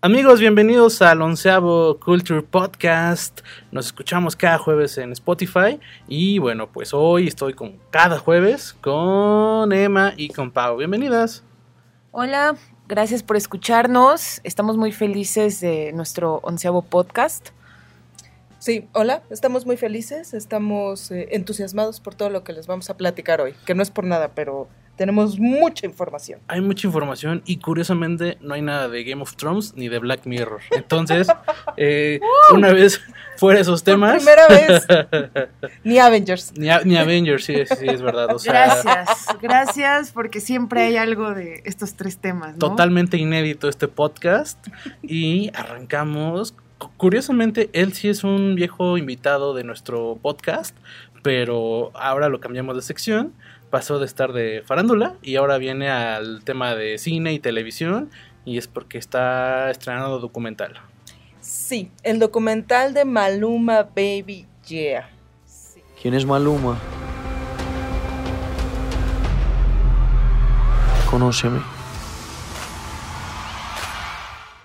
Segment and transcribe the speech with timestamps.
[0.00, 3.40] Amigos, bienvenidos al onceavo Culture Podcast.
[3.72, 5.80] Nos escuchamos cada jueves en Spotify.
[6.06, 10.76] Y bueno, pues hoy estoy con cada jueves con Emma y con Pau.
[10.76, 11.42] Bienvenidas.
[12.12, 12.54] Hola,
[12.86, 14.40] gracias por escucharnos.
[14.44, 17.48] Estamos muy felices de nuestro onceavo podcast.
[18.60, 22.96] Sí, hola, estamos muy felices, estamos eh, entusiasmados por todo lo que les vamos a
[22.96, 24.68] platicar hoy, que no es por nada, pero
[24.98, 26.40] tenemos mucha información.
[26.48, 30.26] Hay mucha información y curiosamente no hay nada de Game of Thrones ni de Black
[30.26, 30.60] Mirror.
[30.72, 31.28] Entonces,
[31.76, 32.20] eh,
[32.52, 33.00] una vez
[33.36, 34.16] fuera esos temas.
[34.16, 34.86] primera vez.
[35.84, 36.52] ni Avengers.
[36.56, 38.28] Ni, Avengers, sí, sí, es verdad.
[38.44, 42.58] gracias, gracias, porque siempre hay algo de estos tres temas.
[42.58, 44.58] Totalmente inédito este podcast.
[45.02, 46.54] Y arrancamos.
[46.96, 50.76] Curiosamente, él sí es un viejo invitado de nuestro podcast,
[51.22, 53.32] pero ahora lo cambiamos de sección
[53.70, 58.10] pasó de estar de farándula y ahora viene al tema de cine y televisión
[58.44, 60.74] y es porque está estrenando documental.
[61.40, 65.08] Sí, el documental de Maluma Baby Yeah.
[66.02, 66.78] ¿Quién es Maluma?
[71.10, 71.62] Conóceme.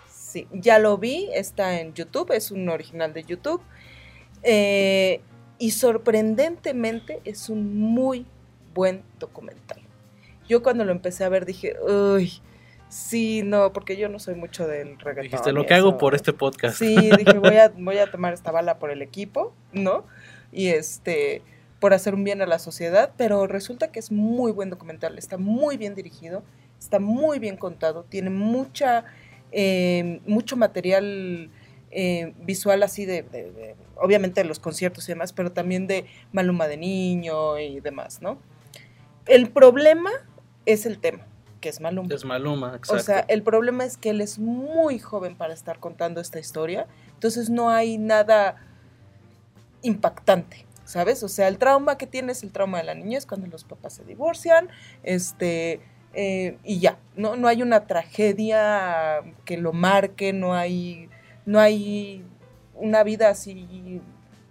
[0.10, 3.62] Sí, ya lo vi, está en YouTube, es un original de YouTube.
[4.42, 5.22] Eh,
[5.58, 8.26] y sorprendentemente es un muy
[8.74, 9.82] buen documental.
[10.48, 12.42] Yo cuando lo empecé a ver dije, uy,
[12.90, 15.24] sí, no, porque yo no soy mucho del reggaetón.
[15.24, 16.78] Dijiste, lo que hago por este podcast.
[16.78, 20.06] Sí, dije, voy a, voy a tomar esta bala por el equipo, ¿no?
[20.52, 21.42] Y este,
[21.80, 25.38] por hacer un bien a la sociedad, pero resulta que es muy buen documental, está
[25.38, 26.44] muy bien dirigido,
[26.80, 29.06] está muy bien contado, tiene mucha,
[29.52, 31.50] eh, mucho material
[31.92, 36.68] eh, visual así de, de, obviamente de los conciertos y demás, pero también de Maluma
[36.68, 38.38] de niño y demás, ¿no?
[39.26, 40.12] El problema
[40.66, 41.26] es el tema,
[41.62, 42.14] que es Maluma.
[42.14, 42.96] Es Maluma, exacto.
[42.96, 46.88] O sea, el problema es que él es muy joven para estar contando esta historia,
[47.14, 48.58] entonces no hay nada
[49.82, 51.24] impactante, ¿sabes?
[51.24, 53.94] O sea, el trauma que tiene es el trauma de la niñez cuando los papás
[53.94, 54.70] se divorcian,
[55.04, 55.82] este,
[56.14, 61.10] eh, y ya, no, no hay una tragedia que lo marque, no hay,
[61.45, 62.26] no hay
[62.76, 64.02] una vida así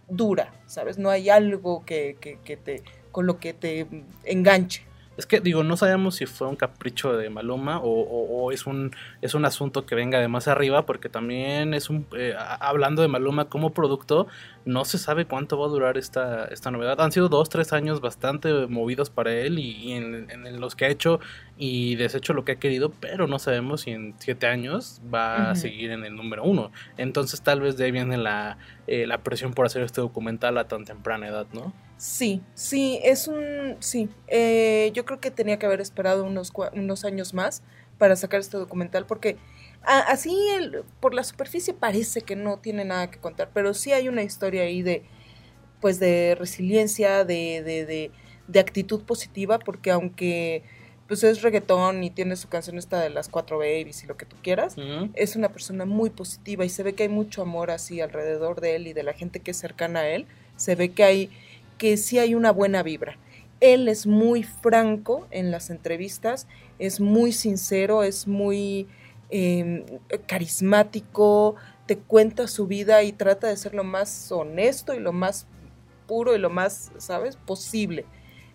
[0.08, 0.98] dura, ¿sabes?
[0.98, 2.82] No hay algo que, que te
[3.12, 3.86] con lo que te
[4.24, 4.84] enganche.
[5.16, 9.34] Es que digo, no sabemos si fue un capricho de Maluma o, es un es
[9.34, 13.44] un asunto que venga de más arriba, porque también es un eh, hablando de Maluma
[13.44, 14.26] como producto,
[14.64, 17.00] no se sabe cuánto va a durar esta, esta novedad.
[17.00, 21.20] Han sido dos, tres años bastante movidos para él y, en, los que ha hecho
[21.56, 25.54] y deshecho lo que ha querido, pero no sabemos si en siete años va a
[25.54, 26.70] seguir en el número uno.
[26.96, 30.68] Entonces tal vez de ahí viene la, eh, la presión por hacer este documental a
[30.68, 31.72] tan temprana edad, ¿no?
[31.96, 37.04] Sí, sí, es un, sí, eh, yo creo que tenía que haber esperado unos, unos
[37.04, 37.62] años más
[37.98, 39.36] para sacar este documental porque
[39.84, 40.36] así
[41.00, 44.62] por la superficie parece que no tiene nada que contar, pero sí hay una historia
[44.62, 45.02] ahí de,
[45.80, 48.10] pues de resiliencia, de, de, de,
[48.48, 50.62] de actitud positiva, porque aunque
[51.08, 54.24] pues es reggaetón y tiene su canción esta de las cuatro babies y lo que
[54.24, 54.76] tú quieras,
[55.12, 58.76] es una persona muy positiva y se ve que hay mucho amor así alrededor de
[58.76, 60.26] él y de la gente que es cercana a él,
[60.56, 61.30] se ve que hay
[61.76, 63.18] que sí hay una buena vibra.
[63.60, 66.46] Él es muy franco en las entrevistas,
[66.78, 68.88] es muy sincero, es muy
[69.32, 69.84] em,
[70.26, 71.56] carismático,
[71.86, 75.46] te cuenta su vida y trata de ser lo más honesto y lo más
[76.06, 78.04] puro y lo más, ¿sabes?, posible.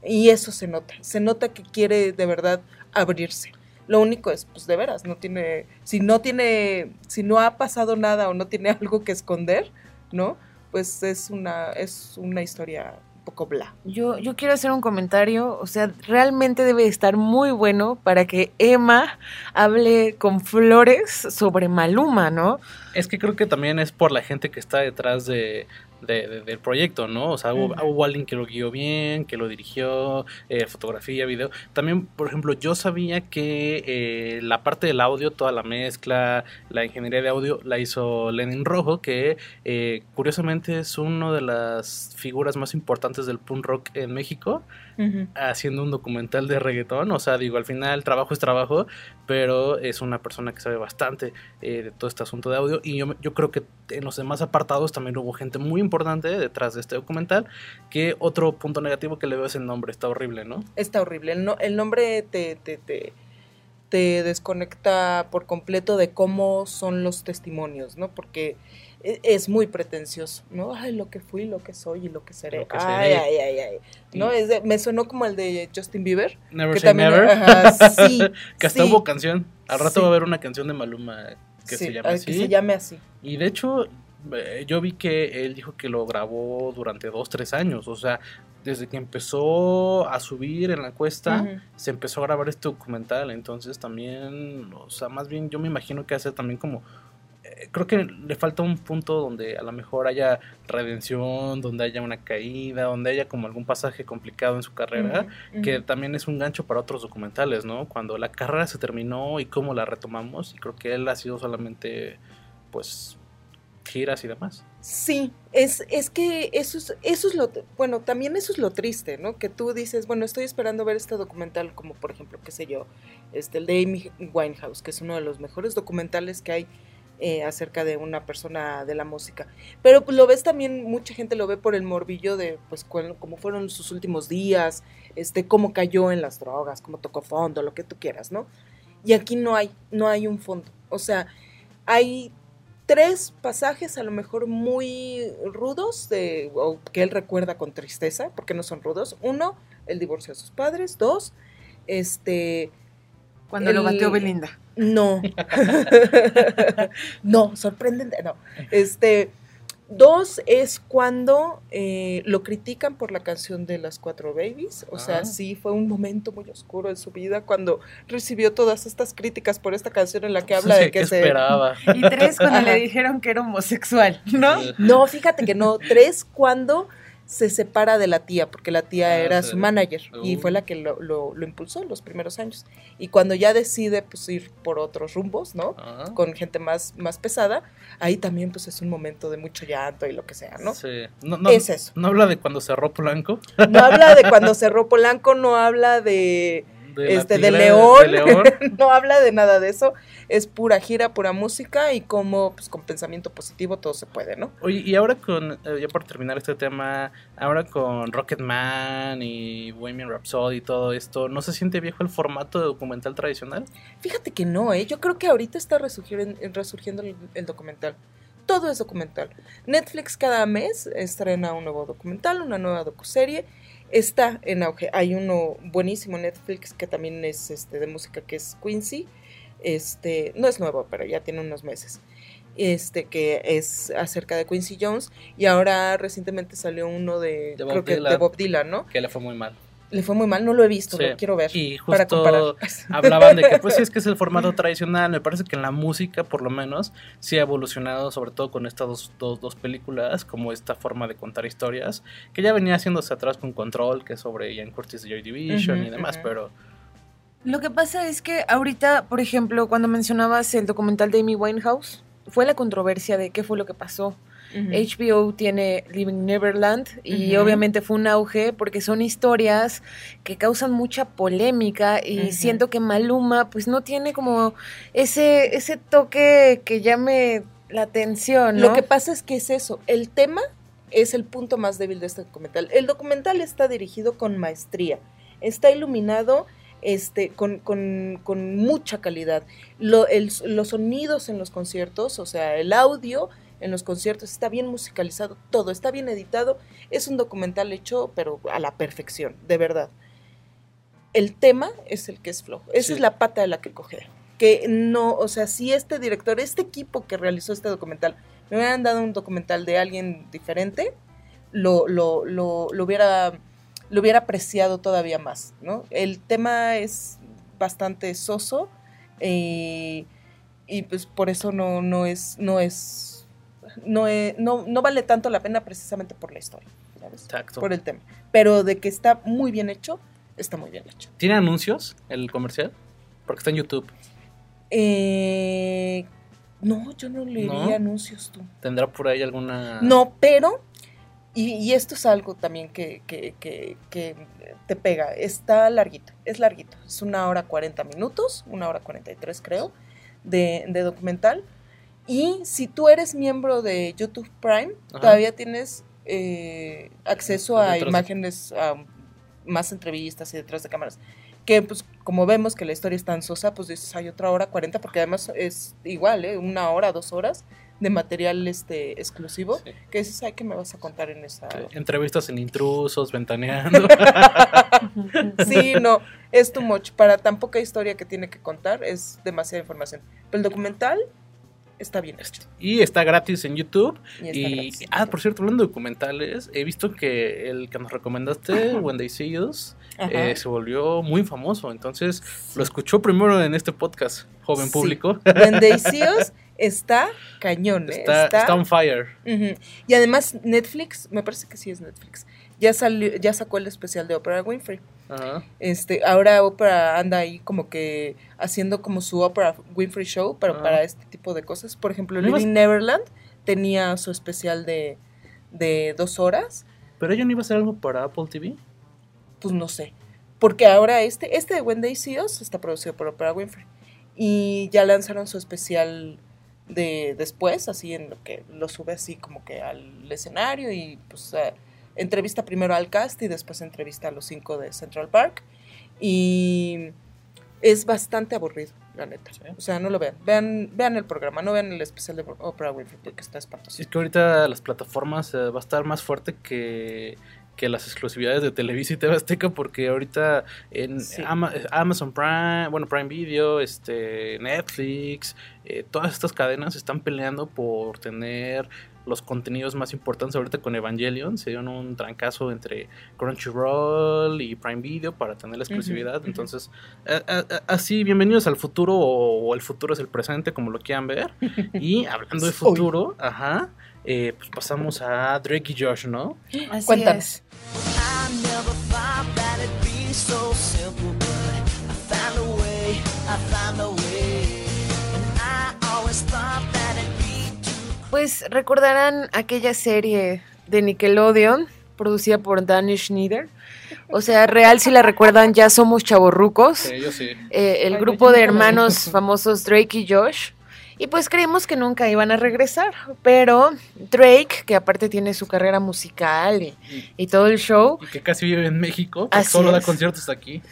[0.03, 2.61] Y eso se nota, se nota que quiere de verdad
[2.93, 3.51] abrirse.
[3.87, 7.95] Lo único es, pues de veras, no tiene, si no tiene, si no ha pasado
[7.95, 9.71] nada o no tiene algo que esconder,
[10.11, 10.37] ¿no?
[10.71, 13.73] Pues es una, es una historia poco bla.
[13.83, 18.53] Yo, yo quiero hacer un comentario, o sea, realmente debe estar muy bueno para que
[18.57, 19.19] Emma
[19.53, 22.61] hable con flores sobre Maluma, ¿no?
[22.93, 25.67] Es que creo que también es por la gente que está detrás de,
[26.01, 27.31] del proyecto, ¿no?
[27.31, 31.49] O sea, hubo, alguien que lo guió bien, que lo dirigió, eh, fotografía, video.
[31.73, 36.85] También, por ejemplo, yo sabía que eh, la parte del audio, toda la mezcla, la
[36.85, 42.57] ingeniería de audio, la hizo Lenin Rojo, que eh, curiosamente es una de las figuras
[42.57, 44.63] más importantes del punk rock en México
[45.35, 47.11] haciendo un documental de reggaetón.
[47.11, 48.87] O sea, digo, al final trabajo es trabajo,
[49.25, 52.81] pero es una persona que sabe bastante eh, de todo este asunto de audio.
[52.83, 56.73] Y yo, yo creo que en los demás apartados también hubo gente muy importante detrás
[56.73, 57.47] de este documental.
[57.89, 60.63] Que otro punto negativo que le veo es el nombre, está horrible, ¿no?
[60.75, 61.33] Está horrible.
[61.33, 63.13] El, el nombre te, te, te,
[63.89, 68.09] te desconecta por completo de cómo son los testimonios, ¿no?
[68.09, 68.57] Porque
[69.03, 70.73] es muy pretencioso, ¿no?
[70.73, 72.67] Ay, lo que fui, lo que soy y lo que seré.
[72.71, 73.79] ay, ay, ay, ay,
[74.13, 74.31] ¿No?
[74.31, 76.37] Es me sonó como el de Justin Bieber.
[76.51, 77.29] Never Say Never.
[77.29, 78.19] Ajá, sí.
[78.59, 79.45] que hasta hubo canción.
[79.67, 82.25] Al rato va a haber una canción de Maluma que se llame así.
[82.25, 82.97] que se llame así.
[83.21, 83.87] Y de hecho,
[84.33, 87.87] eh, yo vi que él dijo que lo grabó durante dos, tres años.
[87.87, 88.19] O sea,
[88.63, 93.31] desde que empezó a subir en la cuesta, se empezó a grabar este documental.
[93.31, 96.83] Entonces también, o sea, más bien yo me imagino que hace también como...
[97.71, 102.23] Creo que le falta un punto donde a lo mejor haya redención, donde haya una
[102.23, 105.27] caída, donde haya como algún pasaje complicado en su carrera,
[105.63, 107.87] que también es un gancho para otros documentales, ¿no?
[107.87, 111.37] Cuando la carrera se terminó y cómo la retomamos, y creo que él ha sido
[111.37, 112.19] solamente,
[112.71, 113.17] pues,
[113.87, 114.65] giras y demás.
[114.81, 119.17] Sí, es, es que eso es, eso es lo, bueno, también eso es lo triste,
[119.17, 119.37] ¿no?
[119.37, 122.85] Que tú dices, bueno, estoy esperando ver este documental, como por ejemplo, qué sé yo,
[123.33, 126.67] este, el de Amy Winehouse, que es uno de los mejores documentales que hay
[127.19, 129.47] eh, acerca de una persona de la música.
[129.81, 133.37] Pero lo ves también, mucha gente lo ve por el morbillo de, pues, cuál- cómo
[133.37, 134.83] fueron sus últimos días,
[135.15, 138.45] este, cómo cayó en las drogas, cómo tocó fondo, lo que tú quieras, ¿no?
[139.03, 140.71] Y aquí no hay, no hay un fondo.
[140.89, 141.27] O sea,
[141.85, 142.31] hay
[142.85, 146.51] tres pasajes a lo mejor muy rudos de,
[146.91, 149.17] que él recuerda con tristeza, porque no son rudos.
[149.21, 149.55] Uno,
[149.87, 150.97] el divorcio de sus padres.
[150.97, 151.33] Dos,
[151.87, 152.71] este,
[153.49, 154.57] Cuando lo bateó Belinda.
[154.75, 155.21] no.
[157.23, 158.35] no, sorprendente, no.
[158.71, 159.29] Este,
[159.89, 164.85] dos es cuando eh, lo critican por la canción de las cuatro babies.
[164.91, 165.25] O sea, Ah.
[165.25, 169.73] sí fue un momento muy oscuro en su vida cuando recibió todas estas críticas por
[169.73, 171.75] esta canción en la que habla Sí, de que ¿qué se esperaba?
[171.95, 172.65] Y tres, cuando Ajá.
[172.65, 174.57] le dijeron que era homosexual, ¿no?
[174.77, 175.77] No, fíjate que no.
[175.79, 176.89] Tres, cuando
[177.27, 180.39] se separa de la tía, porque la tía Ah, era su manager y Uh.
[180.39, 182.65] fue la que lo, lo- lo impulsó los primeros años.
[182.97, 185.75] Y cuando ya decide pues ir por otros rumbos, ¿no?
[185.77, 187.63] ah, Con gente más, más pesada,
[187.99, 190.73] ahí también pues es un momento de mucho llanto y lo que sea, ¿no?
[190.73, 190.87] sí.
[191.21, 191.91] No, no, Es eso.
[191.95, 193.39] no habla de cuando cerró Polanco.
[193.69, 196.65] No habla de cuando cerró Polanco, no habla de,
[197.03, 198.43] De este, de León, de León.
[198.77, 199.93] no habla de nada de eso.
[200.29, 204.51] Es pura gira, pura música y como pues con pensamiento positivo todo se puede, ¿no?
[204.61, 210.09] Oye, y ahora con, eh, ya por terminar este tema, ahora con Rocketman y Bohemian
[210.09, 213.65] Rhapsody y todo esto, ¿no se siente viejo el formato de documental tradicional?
[214.01, 214.85] Fíjate que no, ¿eh?
[214.85, 217.95] Yo creo que ahorita está resurgir- resurgiendo el, el documental.
[218.45, 219.29] Todo es documental.
[219.65, 223.45] Netflix cada mes estrena un nuevo documental, una nueva docuserie.
[223.91, 224.89] Está en auge.
[224.93, 229.07] Hay uno buenísimo en Netflix que también es este de música que es Quincy.
[229.63, 232.01] Este, no es nuevo, pero ya tiene unos meses.
[232.55, 237.71] Este que es acerca de Quincy Jones y ahora recientemente salió uno de, De Bob
[237.71, 238.11] creo que Dylan.
[238.11, 238.87] de Bob Dylan, ¿no?
[238.87, 239.55] Que le fue muy mal.
[239.89, 241.07] Le fue muy mal, no lo he visto, Sí.
[241.07, 242.41] lo quiero ver Y para comparar.
[242.41, 242.57] justo
[242.93, 245.61] hablaban de que pues sí es que es el formato tradicional, me parece que en
[245.61, 246.91] la música por lo menos
[247.21, 251.15] sí ha evolucionado sobre todo con estas dos, dos, dos películas, como esta forma de
[251.15, 252.03] contar historias,
[252.33, 255.85] que ya venía haciéndose atrás con Control, que es sobre Ian Curtis de Joy Division
[255.85, 256.49] y demás, pero
[257.45, 262.03] Lo que pasa es que ahorita, por ejemplo, cuando mencionabas el documental de Amy Winehouse,
[262.27, 264.15] fue la controversia de qué fue lo que pasó.
[264.53, 269.83] HBO tiene Living Neverland y obviamente fue un auge porque son historias
[270.23, 274.53] que causan mucha polémica y siento que Maluma pues no tiene como
[274.93, 278.67] ese, ese toque que llame la atención, ¿no?
[278.67, 280.41] Lo que pasa es que es eso, el tema
[280.91, 282.69] es el punto más débil de este documental.
[282.73, 284.99] El documental está dirigido con maestría,
[285.41, 286.45] está iluminado
[286.81, 289.43] este, con, con- con mucha calidad.
[289.79, 294.49] Lo- el- los sonidos en los conciertos, o sea, el audio en los conciertos está
[294.49, 296.57] bien musicalizado, todo está bien editado.
[296.91, 299.89] Es un documental hecho, pero a la perfección, de verdad.
[301.13, 302.65] El tema es el que es flojo.
[302.73, 302.93] Esa Sí.
[302.93, 304.07] es la pata de la que coger.
[304.37, 308.15] Que no, o sea, si este director, este equipo que realizó este documental,
[308.51, 310.93] me hubieran dado un documental de alguien diferente,
[311.51, 313.39] lo, lo, lo, lo hubiera
[313.89, 315.85] lo hubiera apreciado todavía más, ¿no?
[315.91, 317.19] El tema es
[317.57, 318.67] bastante soso
[319.21, 320.05] eh,
[320.67, 323.16] y pues por eso no, no es, no es,
[323.85, 324.05] no,
[324.37, 326.69] no, no vale tanto la pena precisamente por la historia,
[326.99, 327.23] ¿sabes?
[327.23, 327.59] exacto.
[327.59, 327.99] Por el tema.
[328.31, 329.99] Pero de que está muy bien hecho,
[330.37, 331.09] está muy bien hecho.
[331.17, 332.71] ¿Tiene anuncios el comercial?
[333.25, 333.87] Porque está en YouTube.
[334.69, 336.05] Eh,
[336.61, 337.75] no, yo no leería ¿No?
[337.75, 338.41] anuncios tú.
[338.61, 339.79] ¿Tendrá por ahí alguna...?
[339.81, 340.61] No, pero,
[341.33, 344.15] y, y esto es algo también que, que- que- que
[344.67, 349.71] te pega, está larguito, es larguito, es una hora 40 minutos, una hora 43 creo,
[350.23, 351.43] de, de documental.
[352.07, 354.99] Y si tú eres miembro de YouTube Prime, Ajá.
[355.01, 358.75] todavía tienes eh, acceso a Detrás de- imágenes, a
[359.45, 360.99] más entrevistas y detrás de cámaras.
[361.45, 364.47] Que pues como vemos que la historia es tan sosa, pues dices, hay otra hora
[364.47, 366.37] 40, porque además es igual, ¿eh?
[366.37, 367.45] una hora, dos horas
[367.79, 369.71] de material este exclusivo, Sí.
[369.91, 371.47] que dices, ay, ¿qué me vas a contar en esa...?
[371.51, 373.87] Sí, Entrevistas en intrusos, ventaneando.
[375.47, 375.99] Sí, no,
[376.31, 376.91] es too much.
[376.91, 380.01] Para tan poca historia que tiene que contar, es demasiada información.
[380.29, 380.99] Pero el documental
[381.79, 382.41] está bien hecho.
[382.59, 383.99] Y está gratis en YouTube.
[384.21, 384.79] Y está Y, gratis.
[384.91, 389.09] ah, por cierto, hablando de documentales, he visto que el que nos recomendaste, When They
[389.09, 390.11] See Us, Ajá.
[390.11, 391.71] eh, se volvió muy famoso.
[391.71, 392.23] Entonces,
[392.55, 394.73] lo escuchó primero en este podcast, joven Sí.
[394.73, 395.19] público.
[395.35, 397.97] When They See Us está cañón, ¿eh?
[397.99, 399.07] está, está on fire.
[399.87, 402.25] Y además Netflix, me parece que sí es Netflix,
[402.59, 404.79] ya salió, ya sacó el especial de Oprah Winfrey.
[405.09, 405.43] Ajá.
[405.59, 410.83] Este, ahora Oprah anda ahí como que haciendo como su Oprah Winfrey Show, pero para
[410.83, 411.75] este tipo de cosas.
[411.75, 413.03] Por ejemplo, ¿No Living Neverland
[413.45, 414.97] tenía su especial de,
[415.51, 416.65] de dos horas.
[416.99, 418.55] Pero ella no iba a hacer algo para Apple TV.
[419.39, 419.93] Pues no sé.
[420.39, 423.65] Porque ahora este, este de See Us está producido por Oprah Winfrey.
[424.15, 426.19] Y ya lanzaron su especial
[426.67, 431.33] de después, así en lo que lo sube así como que al escenario y pues
[431.33, 431.53] eh,
[431.97, 435.43] entrevista primero al cast y después entrevista a los cinco de Central Park.
[435.99, 436.89] Y
[437.61, 439.33] es bastante aburrido, la neta.
[439.33, 439.41] Sí.
[439.57, 440.15] O sea, no lo vean.
[440.25, 443.81] Vean, vean el programa, no vean el especial de Oprah Winfrey porque está espantoso.
[443.81, 447.17] Es que ahorita las plataformas eh, va a estar más fuerte que,
[447.55, 451.23] que las exclusividades de Televisa y TV Azteca porque ahorita en Sí.
[451.25, 455.35] Ama- Amazon Prime, bueno, Prime Video, este, Netflix,
[455.65, 458.69] eh, todas estas cadenas están peleando por tener
[459.07, 461.37] los contenidos más importantes ahorita con Evangelion.
[461.37, 466.21] Se dieron un trancazo entre Crunchyroll y Prime Video para tener la exclusividad.
[466.25, 466.69] Entonces,
[467.07, 470.79] a- a- así, bienvenidos al futuro o, o el futuro es el presente, como lo
[470.79, 471.31] quieran ver.
[471.73, 473.69] Y hablando de futuro, ajá,
[474.03, 476.37] eh, pues pasamos a Drake y Josh, ¿no?
[476.71, 477.43] Así es.
[477.75, 483.79] I never thought that it'd be so simple, but I found a way, I found
[483.81, 484.65] a way.
[485.13, 486.76] And I always thought that
[488.17, 493.47] Pues recordarán aquella serie de Nickelodeon producida por Danny Schneider.
[494.09, 496.91] O sea, real si la recuerdan, ya somos chavorrucos.
[496.99, 497.29] yo sí.
[497.51, 500.49] Eh, el Ay, grupo de hermanos famosos Drake y Josh.
[500.97, 502.91] Y pues creímos que nunca iban a regresar.
[503.21, 506.75] Pero Drake, que aparte tiene su carrera musical y,
[507.17, 510.63] y todo el show, Y que casi vive en México, solo da conciertos aquí.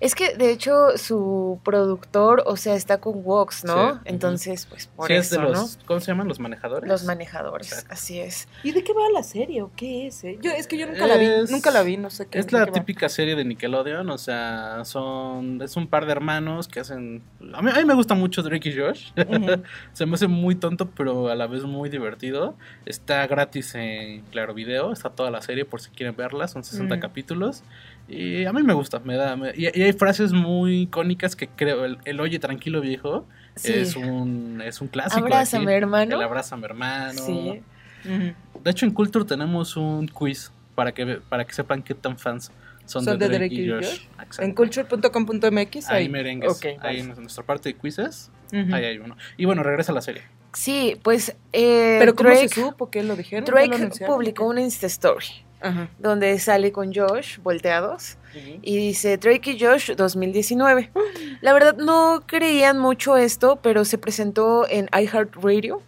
[0.00, 3.94] es que de hecho su productor, o sea, está con Vox, ¿no?
[3.94, 4.00] Sí.
[4.06, 5.84] Entonces, pues por sí, es eso, de los, ¿no?
[5.86, 6.28] ¿cómo se llaman?
[6.28, 6.88] Los manejadores.
[6.88, 7.92] Los manejadores, Exacto.
[7.94, 8.48] así es.
[8.62, 10.22] ¿Y de qué va la serie o qué es?
[10.24, 10.38] eh?
[10.42, 12.38] Yo, es que yo nunca la vi, nunca la vi, no sé qué.
[12.38, 12.74] Es la qué va.
[12.74, 17.22] típica serie de Nickelodeon, o sea, son es un par de hermanos que hacen
[17.52, 19.12] a mí, a mí me gusta mucho Drake y Josh.
[19.92, 22.56] Se me hace muy tonto, pero a la vez muy divertido.
[22.86, 26.96] Está gratis en Claro Video, está toda la serie por si quieren verla, son 60
[26.96, 27.00] Mm.
[27.00, 27.62] capítulos.
[28.08, 29.34] Y a mí me gusta, me da.
[29.36, 31.84] me- y, y hay frases muy icónicas que creo.
[31.84, 33.72] El, el Oye, tranquilo viejo Sí.
[33.72, 35.24] es, un, es un clásico.
[35.24, 35.74] Abrázame, aquí.
[35.74, 36.16] hermano.
[36.16, 37.22] El abrázame, hermano.
[37.22, 37.62] Sí.
[38.62, 42.50] De hecho, en Culture tenemos un quiz para que, para que sepan qué tan fans
[42.84, 44.00] son, Son de de Drake, Drake y y Josh.
[44.18, 44.40] Josh.
[44.40, 46.60] En culture.com.mx Ahí hay merengues.
[46.80, 48.30] Ahí en nuestra parte de quizzes.
[48.52, 49.16] Ahí hay uno.
[49.36, 50.22] Y bueno, regresa a la serie.
[50.52, 52.90] Sí, pues eh, Pero ¿cómo Drake, se supo?
[52.90, 53.44] ¿Qué lo dijeron?
[53.44, 55.26] ¿Ya lo Drake publicó una Insta Story
[55.64, 55.88] Ajá.
[55.98, 58.16] donde sale con Josh volteados
[58.62, 60.90] y dice Drake y Josh 2019.
[61.40, 65.82] La verdad no creían mucho esto, pero se presentó en iHeartRadio.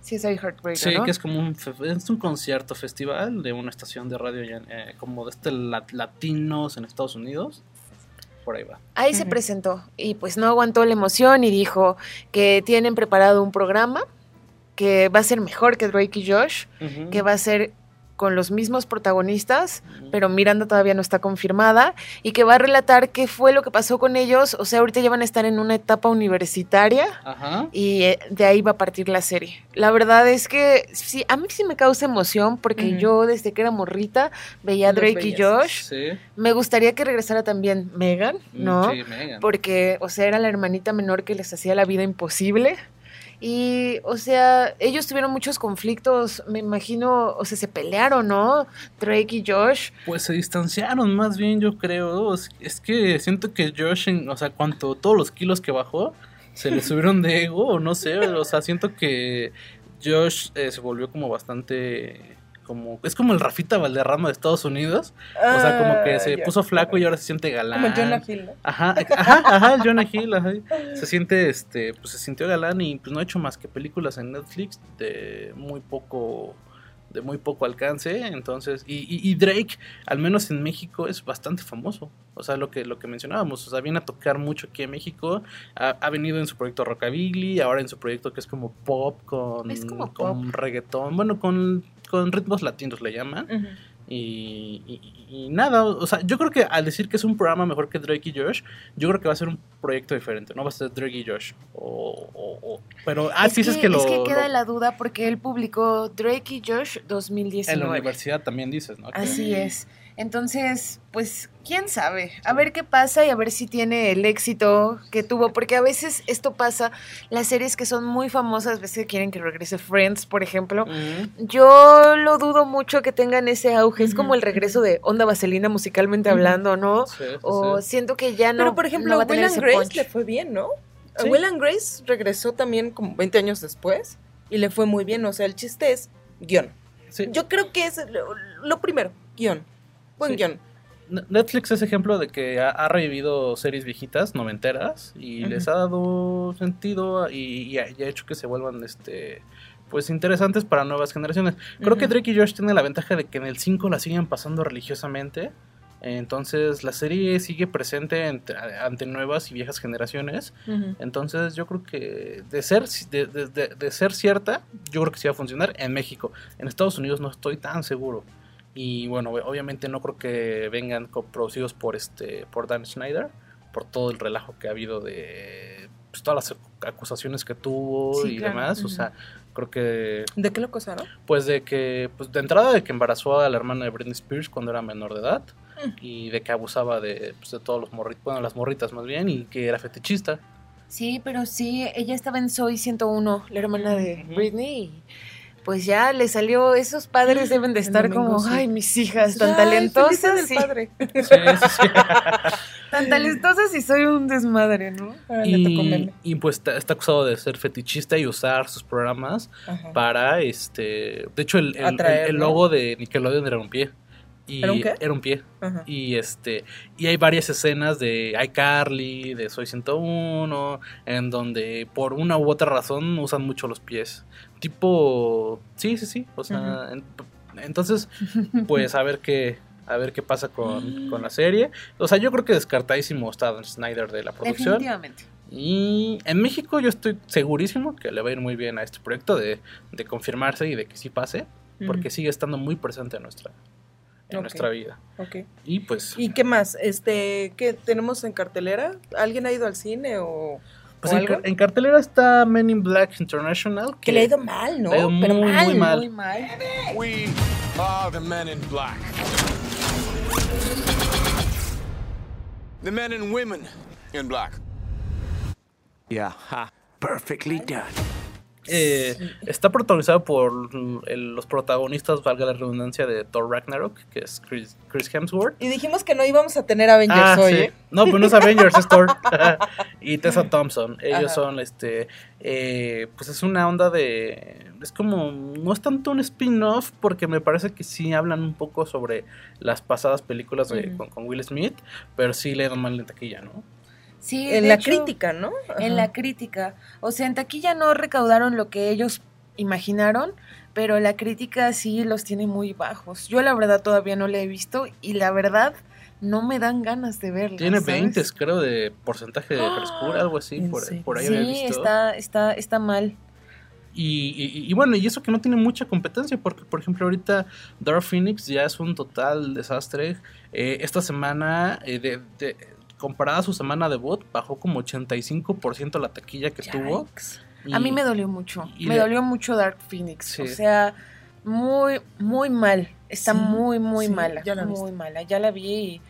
[0.00, 1.04] Sí es iHeartRadio, Sí, ¿no?
[1.04, 5.24] que es como un, es un concierto festival de una estación de radio eh, como
[5.26, 7.62] de este la- latinos en Estados Unidos.
[8.44, 8.78] Por ahí va.
[8.94, 11.96] Ahí se presentó y pues no aguantó la emoción y dijo
[12.32, 14.04] que tienen preparado un programa
[14.76, 16.64] que va a ser mejor que Drake y Josh,
[17.10, 17.72] que va a ser
[18.20, 23.08] con los mismos protagonistas, pero Miranda todavía no está confirmada, y que va a relatar
[23.08, 24.58] qué fue lo que pasó con ellos.
[24.60, 27.68] O sea, ahorita ya van a estar en una etapa universitaria Ajá.
[27.72, 29.64] y eh, de ahí va a partir la serie.
[29.72, 33.62] La verdad es que sí, a mí sí me causa emoción porque yo desde que
[33.62, 34.30] era morrita
[34.62, 35.84] veía a Drake y Josh.
[35.84, 36.08] Sí.
[36.36, 38.88] Me gustaría que regresara también Megan, ¿no?
[38.88, 39.40] Mm, Sí, Megan.
[39.40, 42.76] Porque, o sea, era la hermanita menor que les hacía la vida imposible.
[43.40, 48.66] Y, o sea, ellos tuvieron muchos conflictos, me imagino, o sea, se pelearon, ¿no?
[49.00, 49.92] Drake y Josh.
[50.04, 52.34] Pues se distanciaron más bien, yo creo.
[52.34, 56.12] Es, que siento que Josh, o sea, cuanto todos los kilos que bajó,
[56.52, 58.18] se le subieron de ego, o no sé.
[58.18, 59.52] O sea, siento que
[60.04, 62.36] Josh eh, se volvió como bastante.
[62.70, 65.12] Como, es como el Rafita Valderrama de Estados Unidos.
[65.56, 67.82] O sea, como que Ah, se puso flaco y ahora se siente galán.
[67.82, 68.52] Como Jonah Hill, ¿no?
[68.62, 70.52] Ajá, ajá, ajá, el Jonah Hill, ajá.
[70.94, 74.18] Se siente, este, pues se sintió galán y pues no ha hecho más que películas
[74.18, 76.54] en Netflix de muy poco,
[77.12, 81.64] de muy poco alcance, entonces, y, y- y Drake, al menos en México, es bastante
[81.64, 84.84] famoso, o sea, lo que, lo que mencionábamos, o sea, viene a tocar mucho aquí
[84.84, 85.42] en México,
[85.74, 89.18] ha, ha venido en su proyecto Rockabilly, ahora en su proyecto que es como pop
[89.24, 93.66] con, Es como con reggaetón, bueno, con, con ritmos latinos le llaman, Ujú.
[94.12, 97.64] Y, y- y nada, o sea, yo creo que al decir que es un programa
[97.64, 98.62] mejor que Drake y Josh,
[98.96, 101.24] yo creo que va a ser un proyecto diferente, no va a ser Drake y
[101.24, 101.52] Josh.
[101.74, 103.98] O, o- o- pero, ah, es, sí, que, que lo.
[104.00, 107.88] es que queda lo- la duda porque él publicó Drake y Josh en la 2019.
[107.88, 109.12] universidad también dices, ¿no?
[109.12, 109.86] Que- Así es.
[110.20, 112.30] Entonces, pues, quién sabe.
[112.44, 115.50] A ver qué pasa y a ver si tiene el éxito que tuvo.
[115.54, 116.92] Porque a veces esto pasa.
[117.30, 120.82] Las series que son muy famosas, a veces quieren que regrese Friends, por ejemplo.
[120.84, 121.46] Ujú.
[121.46, 124.04] Yo lo dudo mucho que tengan ese auge.
[124.04, 127.06] Es como el regreso de Onda Vaselina musicalmente hablando, ¿no?
[127.06, 127.88] Sí, sí, O sí.
[127.88, 128.58] siento que ya no.
[128.58, 129.94] Pero por ejemplo, no va a Will and Grace punch.
[129.96, 130.68] le fue bien, ¿no?
[131.18, 131.30] A Sí.
[131.30, 134.18] Will and Grace regresó también como 20 años después
[134.50, 135.24] y le fue muy bien.
[135.24, 136.10] O sea, el chiste es
[136.40, 136.70] guion.
[137.08, 137.26] Sí.
[137.30, 139.64] Yo creo que es lo, lo primero, guion.
[140.20, 140.36] Buen Sí.
[140.36, 140.58] guion.
[141.08, 145.72] Ne- Netflix es ejemplo de que ha, ha revivido series viejitas, noventeras, y les ha
[145.72, 149.42] dado sentido y, y ha, y ha hecho que se vuelvan este
[149.88, 151.56] pues interesantes para nuevas generaciones.
[151.80, 152.06] Creo que.
[152.06, 155.50] Drake y Josh tienen la ventaja de que en el 5 la siguen pasando religiosamente.
[156.02, 160.54] Entonces la serie sigue presente ante, ante nuevas y viejas generaciones.
[160.98, 165.18] Entonces yo creo que de ser, de, de- de- de ser cierta, yo creo que
[165.18, 166.32] sí va a funcionar en México.
[166.58, 168.24] En Estados Unidos no estoy tan seguro.
[168.74, 173.28] Y bueno, obviamente no creo que vengan coproducidos por este por Dan Schneider,
[173.72, 178.34] por todo el relajo que ha habido de pues, todas las acusaciones que tuvo Sí,
[178.34, 178.84] y claro, demás.
[178.84, 179.12] O sea,
[179.52, 181.06] creo que ¿De qué lo acusaron?
[181.26, 184.48] pues de que pues de entrada de que embarazó a la hermana de Britney Spears
[184.48, 185.42] cuando era menor de edad
[185.82, 185.90] Mm.
[186.02, 189.30] y de que abusaba de, pues, de todos los morritos, bueno, las morritas más bien
[189.30, 190.38] y que era fetichista.
[190.88, 194.24] Sí, pero sí, ella estaba en Soy 101, la hermana de.
[194.28, 194.82] Britney.
[194.82, 195.02] y
[195.64, 198.48] Pues ya le salió, esos padres deben de estar domingo, como, sí.
[198.50, 200.48] ay, mis hijas, tan Ay, talentosas.
[200.54, 200.90] padre.
[201.14, 201.88] Sí, sí, sí.
[202.90, 205.14] Tan talentosas y soy un desmadre, ¿no?
[205.28, 209.92] Ahora y, y, pues está, está acusado de ser fetichista y usar sus programas Ajá.
[209.92, 212.46] para este de hecho el, el- Atraer, el- el ¿no?
[212.46, 213.90] logo de Nickelodeon era un pie
[214.48, 214.94] y ¿Era un qué?
[214.98, 215.84] era un pie Ajá.
[215.86, 216.64] y este
[216.96, 222.68] y hay varias escenas de iCarly de Soy 101 en donde por una u otra
[222.68, 224.24] razón usan mucho los pies
[224.60, 227.02] tipo sí sí sí o sea en-
[227.62, 228.08] entonces
[228.68, 231.72] pues a ver qué a ver qué pasa con, con la serie.
[231.98, 234.74] O sea, yo creo que descartadísimo está Dan Snyder de la producción.
[234.74, 235.24] Definitivamente.
[235.50, 239.00] Y en México yo estoy segurísimo que le va a ir muy bien a este
[239.00, 239.58] proyecto de,
[239.90, 241.44] de confirmarse y de que sí pase,
[241.88, 243.50] porque sigue estando muy presente en nuestra,
[244.28, 245.00] en nuestra vida.
[245.18, 245.38] Ok.
[245.64, 246.76] Y pues, ¿Y qué más?
[246.80, 248.92] Este, ¿qué tenemos en cartelera?
[249.18, 250.60] ¿Alguien ha ido al cine o,
[251.00, 253.96] pues en, en cartelera está Men in Black International.
[254.00, 254.90] que le ha ido mal, ¿no?
[254.90, 255.98] le ha ido Pero muy, mal, muy mal.
[255.98, 256.48] Muy mal.
[256.94, 257.28] We
[257.78, 258.98] are the men in black.
[262.82, 263.66] The men and women
[264.12, 264.52] in black.
[266.08, 266.70] Yeah, ha.
[266.98, 267.84] Perfectly done.
[268.70, 270.70] Eh, Está protagonizado por
[271.06, 275.56] el- los protagonistas, valga la redundancia, de Thor Ragnarok, que es Chris, Chris Hemsworth.
[275.60, 277.58] Y dijimos que no íbamos a tener Avengers Ah, hoy, sí.
[277.58, 277.72] ¿eh?
[277.90, 279.06] No, pues no es Avengers, es Thor.
[280.00, 280.96] y Tessa Thompson.
[281.02, 281.34] Ellos Ajá.
[281.34, 282.08] son, este,
[282.40, 287.40] eh, pues es una onda de, es como, no es tanto un spin-off, porque me
[287.40, 289.24] parece que sí hablan un poco sobre
[289.58, 291.74] las pasadas películas de- con, con Will Smith,
[292.16, 293.62] pero sí le dan mal en taquilla, ¿no?
[294.20, 295.50] Sí, En la hecho, crítica, ¿no?
[295.78, 296.74] En la crítica.
[297.00, 299.22] O sea, en taquilla no recaudaron lo que ellos
[299.56, 300.32] imaginaron,
[300.74, 303.28] pero la crítica sí los tiene muy bajos.
[303.28, 305.74] Yo la verdad todavía no la he visto y la verdad
[306.20, 307.56] no me dan ganas de verla.
[307.56, 308.02] Tiene ¿sabes?
[308.14, 311.82] 20, creo, de porcentaje de frescura, algo así, ¿En por, por ahí Sí, visto.
[311.82, 313.16] está, está, está mal.
[313.92, 317.46] Y, y- y bueno, y eso que no tiene mucha competencia, porque por ejemplo ahorita
[317.80, 320.16] Dark Phoenix ya es un total desastre.
[320.52, 322.56] Eh, esta semana, eh, de, de-
[323.00, 327.06] comparada a su semana debut, bajó como 85% la taquilla que tuvo.
[327.64, 328.66] Y- A mí me dolió mucho.
[328.78, 330.26] me le- dolió mucho Dark Phoenix.
[330.26, 330.42] Sí.
[330.42, 330.94] O sea,
[331.44, 332.88] muy, muy mal.
[333.08, 334.42] Está Sí, muy, muy sí, mala.
[334.44, 334.92] ya la muy viste.
[334.92, 335.22] mala.
[335.22, 336.00] Ya la vi y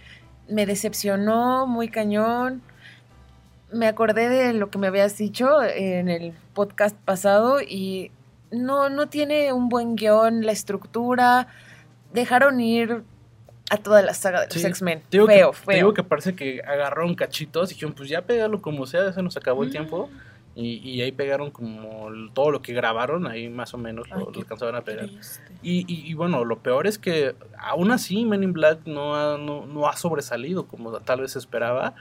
[0.52, 2.62] me decepcionó muy cañón.
[3.72, 8.10] Me acordé de lo que me habías dicho en el podcast pasado y
[8.50, 11.46] no, no tiene un buen guion, la estructura.
[12.12, 13.04] Dejaron ir
[13.70, 15.02] a toda la saga de los Sí, X-Men.
[15.10, 18.84] Feo, que, te digo que parece que agarraron cachitos y dijeron, pues ya pégalo como
[18.86, 20.10] sea, se nos acabó el tiempo.
[20.56, 24.30] Y, y ahí pegaron como todo lo que grabaron, ahí más o menos Ay, lo,
[24.32, 25.06] lo alcanzaban a pegar.
[25.62, 29.38] Y, y- y bueno, lo peor es que aún así Men in Black no ha,
[29.38, 31.94] no, no ha sobresalido como tal vez se esperaba.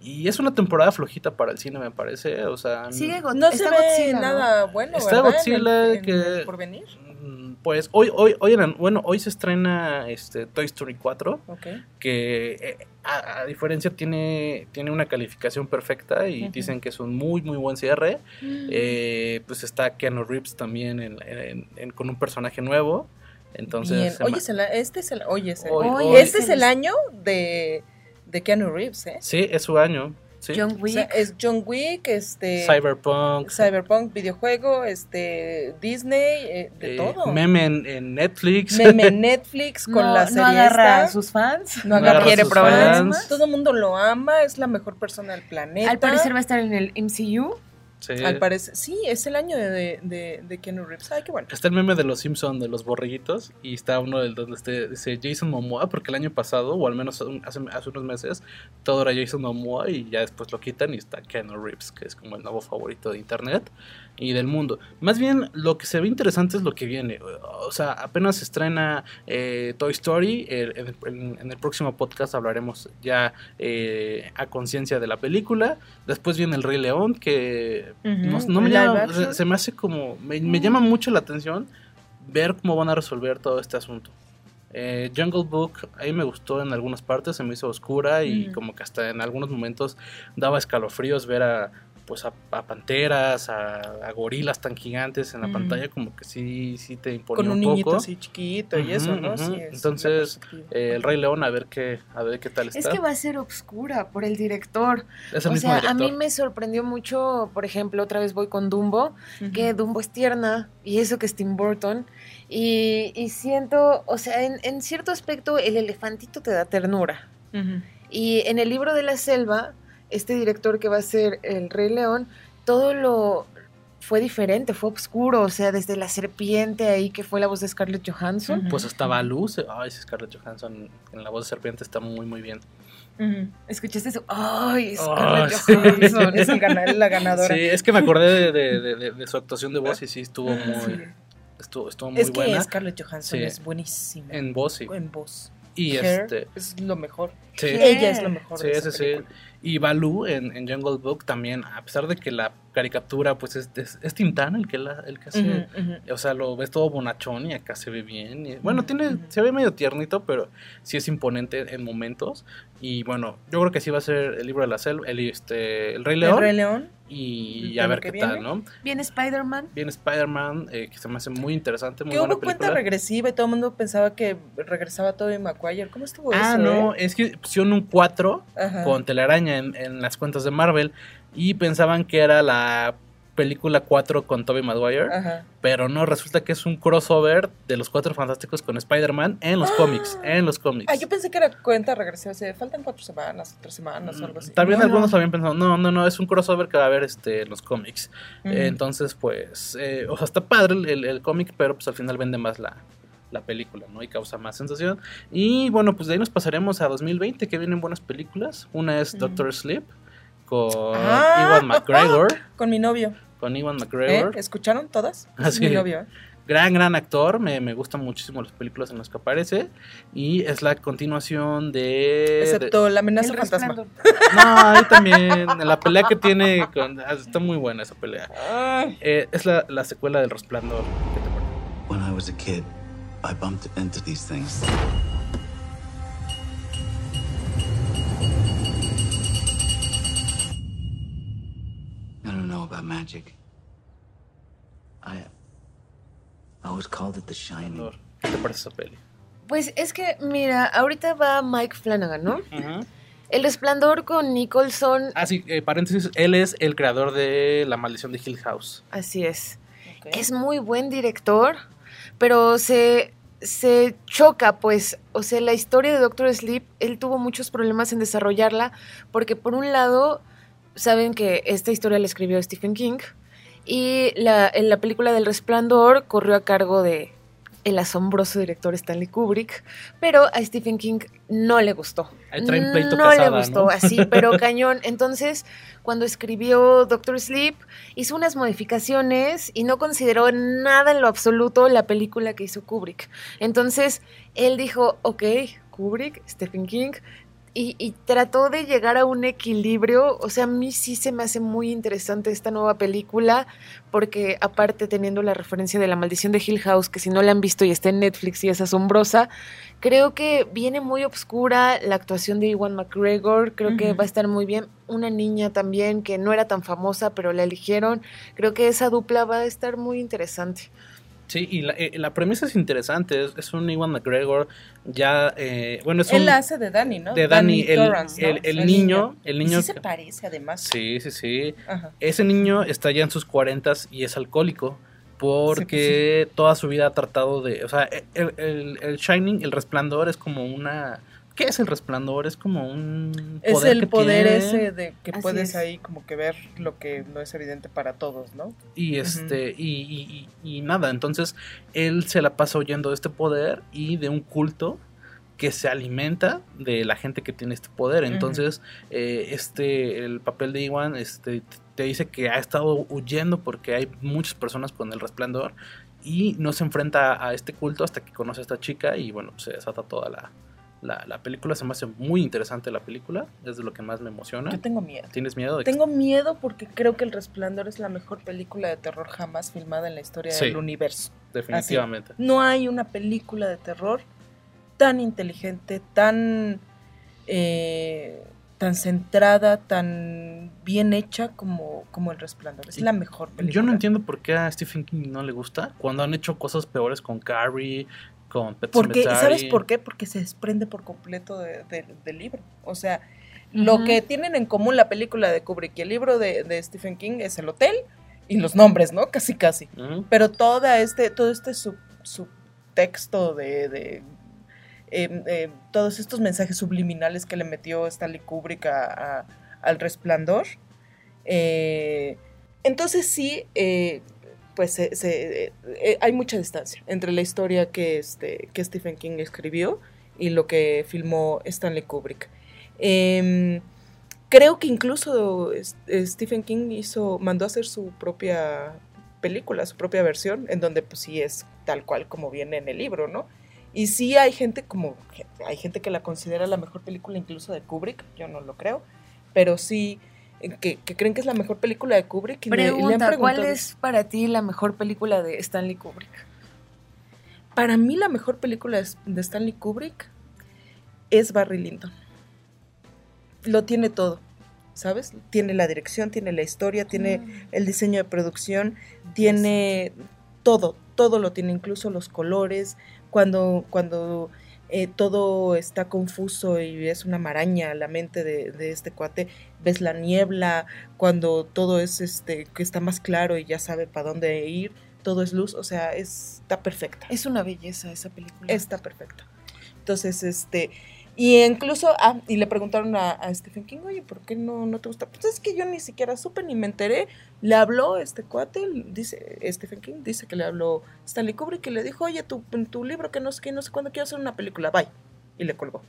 [0.00, 2.44] Y es una temporada flojita para el cine, me parece.
[2.46, 4.20] O sea, Sigue No está se ve Godzilla, ¿no?
[4.20, 5.32] nada bueno, Está ¿verdad?
[5.38, 6.84] Godzilla En el- en que- el porvenir.
[7.26, 11.66] Mm, pues hoy, hoy, hoy, eran- bueno, hoy se estrena este Toy Story 4, Ok.
[11.98, 17.14] que eh, a, a diferencia tiene, tiene una calificación perfecta y dicen que es un
[17.14, 18.18] muy, muy buen cierre.
[18.42, 23.06] Eh, pues está Keanu Reeves también en- en- en- con un personaje nuevo.
[23.54, 24.32] Entonces, Bien.
[24.34, 24.38] Oye,
[24.72, 26.92] este es el, oye, Hoy- hoy- este es el año
[27.24, 27.82] de,
[28.26, 29.16] de Keanu Reeves, ¿eh?
[29.20, 30.14] Sí, es su año.
[30.46, 30.52] Sí.
[30.56, 30.94] John O Wick.
[30.94, 32.64] sea, es John Wick, este...
[32.66, 33.50] Cyberpunk.
[33.50, 37.26] Cyberpunk, videojuego, este Disney, eh, de eh, todo.
[37.32, 38.78] Meme en, en Netflix.
[38.78, 41.84] Meme en Netflix con no, la no serie agarra a sus fans.
[41.84, 43.16] No agarra quiere a sus problemas.
[43.16, 43.28] fans.
[43.28, 45.90] Todo el mundo lo ama, es la mejor persona del planeta.
[45.90, 47.56] Al parecer va a estar en el MCU.
[48.06, 48.24] Sí.
[48.24, 51.10] Al parecer, sí, es el año de, de, de Keanu Reeves.
[51.10, 51.48] Ay, qué bueno.
[51.50, 54.88] Está el meme de los Simpson de los borreguitos y está uno del donde este,
[54.88, 58.42] dice Jason Momoa porque el año pasado o al menos hace, hace unos meses
[58.84, 62.14] todo era Jason Momoa y ya después lo quitan y está Keanu Reeves que es
[62.14, 63.70] como el nuevo favorito de internet
[64.18, 64.78] y del mundo.
[65.00, 67.18] Más bien lo que se ve interesante es lo que viene.
[67.66, 70.46] O sea, apenas se estrena eh, Toy Story.
[70.48, 75.16] eh, en, el- en- en el próximo podcast hablaremos ya eh, a conciencia de la
[75.18, 75.76] película.
[76.06, 77.92] Después viene El Rey León que
[78.30, 81.66] no, no me llama- se, se me hace como me, me llama mucho la atención
[82.28, 84.10] ver cómo van a resolver todo este asunto.
[84.78, 88.74] Eh, Jungle Book, ahí me gustó en algunas partes, se me hizo oscura y como
[88.74, 89.96] que hasta en algunos momentos
[90.34, 91.72] daba escalofríos ver a
[92.06, 96.76] pues a, a panteras, a, a gorilas tan gigantes en la pantalla, como que sí,
[96.78, 97.96] sí te imponía Con un un niñito poco.
[97.96, 99.36] así chiquito y eso, Ujú, ¿no?
[99.36, 100.40] Sí, es Entonces.
[100.70, 102.78] Eh, el Rey León, a ver qué, a ver qué tal está.
[102.78, 105.04] Es que va a ser obscura por el director.
[105.32, 108.46] Es el o mismo sea, a mí me sorprendió mucho, por ejemplo, otra vez voy
[108.46, 109.14] con Dumbo,
[109.52, 112.06] que Dumbo es tierna y eso que es Tim Burton.
[112.48, 117.28] Y, y siento, o sea, en, en cierto aspecto el elefantito te da ternura.
[118.10, 119.72] Y en el libro de la selva,
[120.10, 122.28] este director que va a ser el Rey León,
[122.64, 123.46] todo lo
[124.00, 127.66] fue diferente, fue oscuro, o sea, desde la serpiente ahí que fue la voz de
[127.68, 128.60] Scarlett Johansson.
[128.60, 128.68] Ujú.
[128.68, 132.40] Pues estaba Luz, ay, sí, Scarlett Johansson en la voz de serpiente está muy, muy
[132.40, 132.60] bien.
[133.18, 133.48] Ujú.
[133.66, 134.22] ¿Escuchaste eso?
[134.28, 135.74] ¡Ay, Scarlett sí.
[135.74, 136.32] Johansson!
[136.38, 137.52] Es el gana- la ganadora.
[137.54, 140.06] Sí, es que me acordé de, de- de- de- de su actuación de voz y
[140.06, 141.02] sí estuvo muy, Sí.
[141.58, 143.44] estuvo, estuvo muy Es que buena Scarlett Johansson Sí.
[143.44, 144.28] es buenísima.
[144.32, 144.86] en voz, sí.
[144.92, 145.50] En voz.
[145.74, 147.32] Y Hair este, es lo mejor.
[147.54, 147.66] sí.
[147.66, 148.58] Ella es lo mejor.
[148.58, 148.98] Sí, de sí, esa sí.
[149.04, 149.28] película.
[149.68, 153.70] Y Baloo en, en Jungle Book también, a pesar de que la caricatura, pues es,
[153.76, 155.66] es, es Tintán el que, la, el que hace.
[156.12, 158.46] O sea, lo ves todo bonachón y acá se ve bien.
[158.46, 160.48] y- bueno, tiene, se ve medio tiernito, pero
[160.82, 162.44] sí es imponente en momentos.
[162.80, 165.18] Y bueno, yo creo que sí va a ser el libro de la selva, el,
[165.18, 166.34] este, el Rey León.
[166.34, 166.88] El Rey León.
[167.08, 168.42] Y a ver qué tal.
[168.42, 168.62] ¿no?
[168.82, 169.68] Viene Spider-Man.
[169.74, 173.28] Viene Spider-Man, eh, que se me hace muy interesante, muy Que buena hubo cuenta regresiva
[173.28, 175.88] y todo el mundo pensaba que regresaba Tobey Maguire.
[175.90, 176.42] ¿Cómo estuvo eso?
[176.42, 176.98] Ah, no, eh?
[177.04, 178.84] es que pusieron un 4 Ajá.
[178.84, 180.92] con telaraña en, en las cuentas de Marvel
[181.34, 182.96] y pensaban que era la
[183.36, 185.44] película 4 con Tobey Maguire, Ajá.
[185.60, 189.70] pero no, resulta que es un crossover de los Cuatro Fantásticos con Spider-Man en los
[189.72, 190.92] cómics, en los cómics.
[190.92, 192.32] Ah, yo pensé que era cuenta regresiva.
[192.32, 194.50] O sea, faltan cuatro semanas, tres semanas o algo así.
[194.52, 195.16] También No, algunos no.
[195.16, 197.62] habían pensado, no, no, no, es un crossover que va a haber este, en los
[197.62, 198.10] cómics.
[198.44, 202.38] Eh, entonces, pues, eh, o sea, está padre el, cómic, pero pues al final vende
[202.38, 202.76] más la,
[203.30, 204.02] la película, ¿no?
[204.02, 204.98] Y causa más sensación.
[205.30, 208.68] Y bueno, pues de ahí nos pasaremos a 2020, que vienen buenas películas.
[208.72, 209.18] Una es.
[209.18, 209.84] Doctor Sleep,
[210.46, 211.48] con Ah.
[211.48, 212.28] Ewan McGregor.
[212.56, 213.12] Con mi novio.
[213.40, 213.78] Con Ewan ¿Eh?
[213.80, 214.36] McGregor.
[214.38, 215.28] ¿Escucharon todas?
[215.38, 215.60] Ah, Es sí.
[215.68, 216.00] mi novio.
[216.00, 216.06] ¿eh?
[216.48, 217.40] Gran, gran actor.
[217.40, 219.68] Me, me gustan muchísimo las películas en las que aparece.
[220.14, 222.42] Y es la continuación de...
[222.42, 223.74] Excepto la amenaza El fantasma.
[223.74, 223.86] Resplandor.
[224.04, 225.46] de- No, ahí también.
[225.66, 227.00] La pelea que tiene con...
[227.00, 228.30] ah, Está muy buena esa pelea.
[228.50, 228.96] Ay.
[229.00, 230.84] Eh, es la, la secuela del Resplandor.
[231.14, 231.46] ¿Qué te parece?
[231.88, 232.62] When I was a kid,
[233.24, 234.62] I bumped into these things.
[242.56, 243.34] Know about magic.
[245.02, 245.24] I.
[246.64, 247.90] I always called it the shining.
[248.22, 248.98] ¿Qué te parece esa peli?
[249.46, 252.40] Pues es que, mira, ahorita va Mike Flanagan, ¿no?
[253.28, 258.10] El Resplandor con Nicholson, Ah, sí, eh, paréntesis, él es el creador de La Maldición
[258.12, 258.82] de Hill House.
[258.90, 259.58] así es.
[260.04, 261.56] Es muy buen director,
[262.18, 267.50] pero se, se choca, pues, o sea, la historia de Doctor Sleep, él tuvo muchos
[267.50, 268.72] problemas en desarrollarla,
[269.12, 270.22] porque por un lado,
[270.76, 272.98] saben que esta historia la escribió Stephen King,
[273.64, 277.12] y la, en la película del Resplandor corrió a cargo de
[277.64, 279.64] el asombroso director Stanley Kubrick,
[279.98, 282.08] pero a Stephen King no le gustó.
[282.40, 283.70] No casada, le gustó, ¿no?
[283.70, 284.78] así, pero cañón.
[284.84, 285.44] Entonces,
[285.82, 287.56] cuando escribió Doctor Sleep,
[287.96, 293.10] hizo unas modificaciones y no consideró nada en lo absoluto la película que hizo Kubrick.
[293.40, 294.00] Entonces,
[294.36, 295.24] él dijo, ok,
[295.72, 296.92] Kubrick, Stephen King,
[297.56, 300.18] y, y trató de llegar a un equilibrio.
[300.18, 303.46] O sea, a mí sí se me hace muy interesante esta nueva película,
[303.90, 307.32] porque aparte teniendo la referencia de La Maldición de Hill House, que si no la
[307.32, 309.30] han visto y está en Netflix y es asombrosa,
[309.80, 314.28] creo que viene muy obscura la actuación de Iwan McGregor, creo que va a estar
[314.28, 314.66] muy bien.
[314.86, 318.02] Una niña también que no era tan famosa, pero la eligieron.
[318.34, 320.70] Creo que esa dupla va a estar muy interesante.
[321.28, 323.24] Sí, y la, eh, la premisa es interesante.
[323.24, 324.46] Es, es un Iwan McGregor
[324.84, 325.34] ya.
[325.36, 326.28] eh, bueno, es Él un.
[326.28, 327.14] hace de Danny, ¿no?
[327.14, 328.28] de Danny, el, Torrance, ¿no?
[328.28, 329.16] el, el niño.
[329.24, 330.60] El niño sí se parece, además.
[330.60, 331.54] Sí, sí, sí.
[331.66, 331.90] Ajá.
[332.00, 334.78] Ese niño está ya en sus cuarentas y es alcohólico.
[335.18, 337.64] pues Porque toda su vida ha tratado de.
[337.64, 341.00] O sea, el, el- el Shining, el resplandor es como una.
[341.36, 342.26] ¿Qué es el resplandor?
[342.26, 343.40] Es como un.
[343.42, 344.36] Es poder el que poder tiene.
[344.38, 345.56] ese de que Así puedes es.
[345.56, 348.52] ahí como que ver lo que no es evidente para todos, ¿no?
[348.74, 351.36] Y este, y, y- y- y nada, entonces
[351.74, 354.78] él se la pasa oyendo de este poder y de un culto
[355.36, 358.04] que se alimenta de la gente que tiene este poder.
[358.04, 361.42] Entonces, eh, este, el papel de Iwan, este,
[361.74, 365.52] te dice que ha estado huyendo porque hay muchas personas con el resplandor
[366.02, 369.38] y no se enfrenta a este culto hasta que conoce a esta chica y bueno,
[369.38, 370.30] se desata toda la,
[370.82, 371.54] la, la película.
[371.54, 374.50] Se me hace muy interesante la película, es de lo que más me emociona.
[374.50, 375.08] Yo tengo miedo.
[375.12, 378.76] ¿Tienes miedo de Tengo miedo porque creo que El Resplandor es la mejor película de
[378.76, 380.46] terror jamás filmada en la historia Sí.
[380.46, 381.10] del universo.
[381.32, 382.14] definitivamente?
[382.18, 384.00] No hay una película de terror
[384.78, 386.60] tan inteligente, tan,
[387.26, 388.22] eh,
[388.58, 392.66] tan centrada, tan bien hecha como, como El Resplandor.
[392.68, 393.52] Es la mejor película.
[393.54, 396.64] Yo no entiendo por qué a Stephen King no le gusta cuando han hecho cosas
[396.66, 397.86] peores con Carrie,
[398.28, 399.02] con Pet Porque.
[399.20, 399.78] ¿Sabes por qué?
[399.78, 402.40] Porque se desprende por completo de- de- del libro.
[402.64, 403.00] O sea,
[403.52, 406.96] lo que tienen en común la película de Kubrick y el libro de, de Stephen
[406.96, 407.74] King es el hotel
[408.28, 409.06] y los nombres, ¿no?
[409.06, 409.68] Casi, casi.
[410.10, 414.02] Pero toda este, todo este sub- subtexto de, de,
[414.90, 419.26] eh, eh, todos estos mensajes subliminales que le metió Stanley Kubrick a- a-
[419.62, 420.46] al resplandor.
[421.24, 422.18] eh,
[422.62, 424.02] entonces sí, eh,
[424.56, 424.90] pues se-
[425.66, 429.78] eh, hay mucha distancia entre la historia que, este, que Stephen King escribió
[430.18, 432.28] y lo que filmó Stanley Kubrick.
[432.78, 433.60] Em,
[434.28, 435.62] creo que incluso eh,
[436.06, 438.72] Stephen King hizo, mandó a hacer su propia
[439.20, 442.78] película, su propia versión, en donde pues sí es tal cual como viene en el
[442.78, 443.26] libro, ¿no?
[443.74, 444.96] Y sí hay gente como,
[445.46, 448.82] hay gente que la considera la mejor película incluso de Kubrick, yo no lo creo,
[449.34, 450.06] pero sí eh,
[450.60, 452.46] que, que creen que es la mejor película de Kubrick.
[452.46, 455.76] Y le- y le han Pregunta, ¿cuál es para ti la mejor película de Stanley
[455.76, 456.10] Kubrick?
[457.54, 460.10] Para mí la mejor película de Stanley Kubrick
[461.10, 461.90] es Barry Lyndon.
[463.44, 464.20] Lo tiene todo,
[464.74, 465.14] ¿sabes?
[465.30, 468.74] Tiene la dirección, tiene la historia, tiene el diseño de producción,
[469.14, 469.92] tiene
[470.42, 472.76] todo, todo lo tiene, incluso los colores,
[473.10, 474.30] cuando, cuando
[474.68, 479.28] eh, todo está confuso y es una maraña la mente de, de este cuate,
[479.62, 484.08] ves la niebla, cuando todo es este, que está más claro y ya sabe para
[484.10, 487.06] dónde ir, todo es luz, o sea, es- está perfecta.
[487.10, 488.52] Es una belleza esa película.
[488.52, 489.24] Está perfecto.
[489.78, 490.70] Entonces, este,
[491.16, 494.90] y incluso, ah, y le preguntaron a, Stephen King, oye, ¿por qué no, no te
[494.90, 495.06] gusta?
[495.06, 497.08] Pues es que yo ni siquiera supe ni me enteré.
[497.40, 501.82] Le habló este cuate, dice, Stephen King dice que le habló Stanley Kubrick y le
[501.82, 504.36] dijo, oye, tu, tu libro que no sé qué, no sé cuándo quiero hacer una
[504.36, 504.88] película, bye.
[505.38, 505.82] Y le colgó.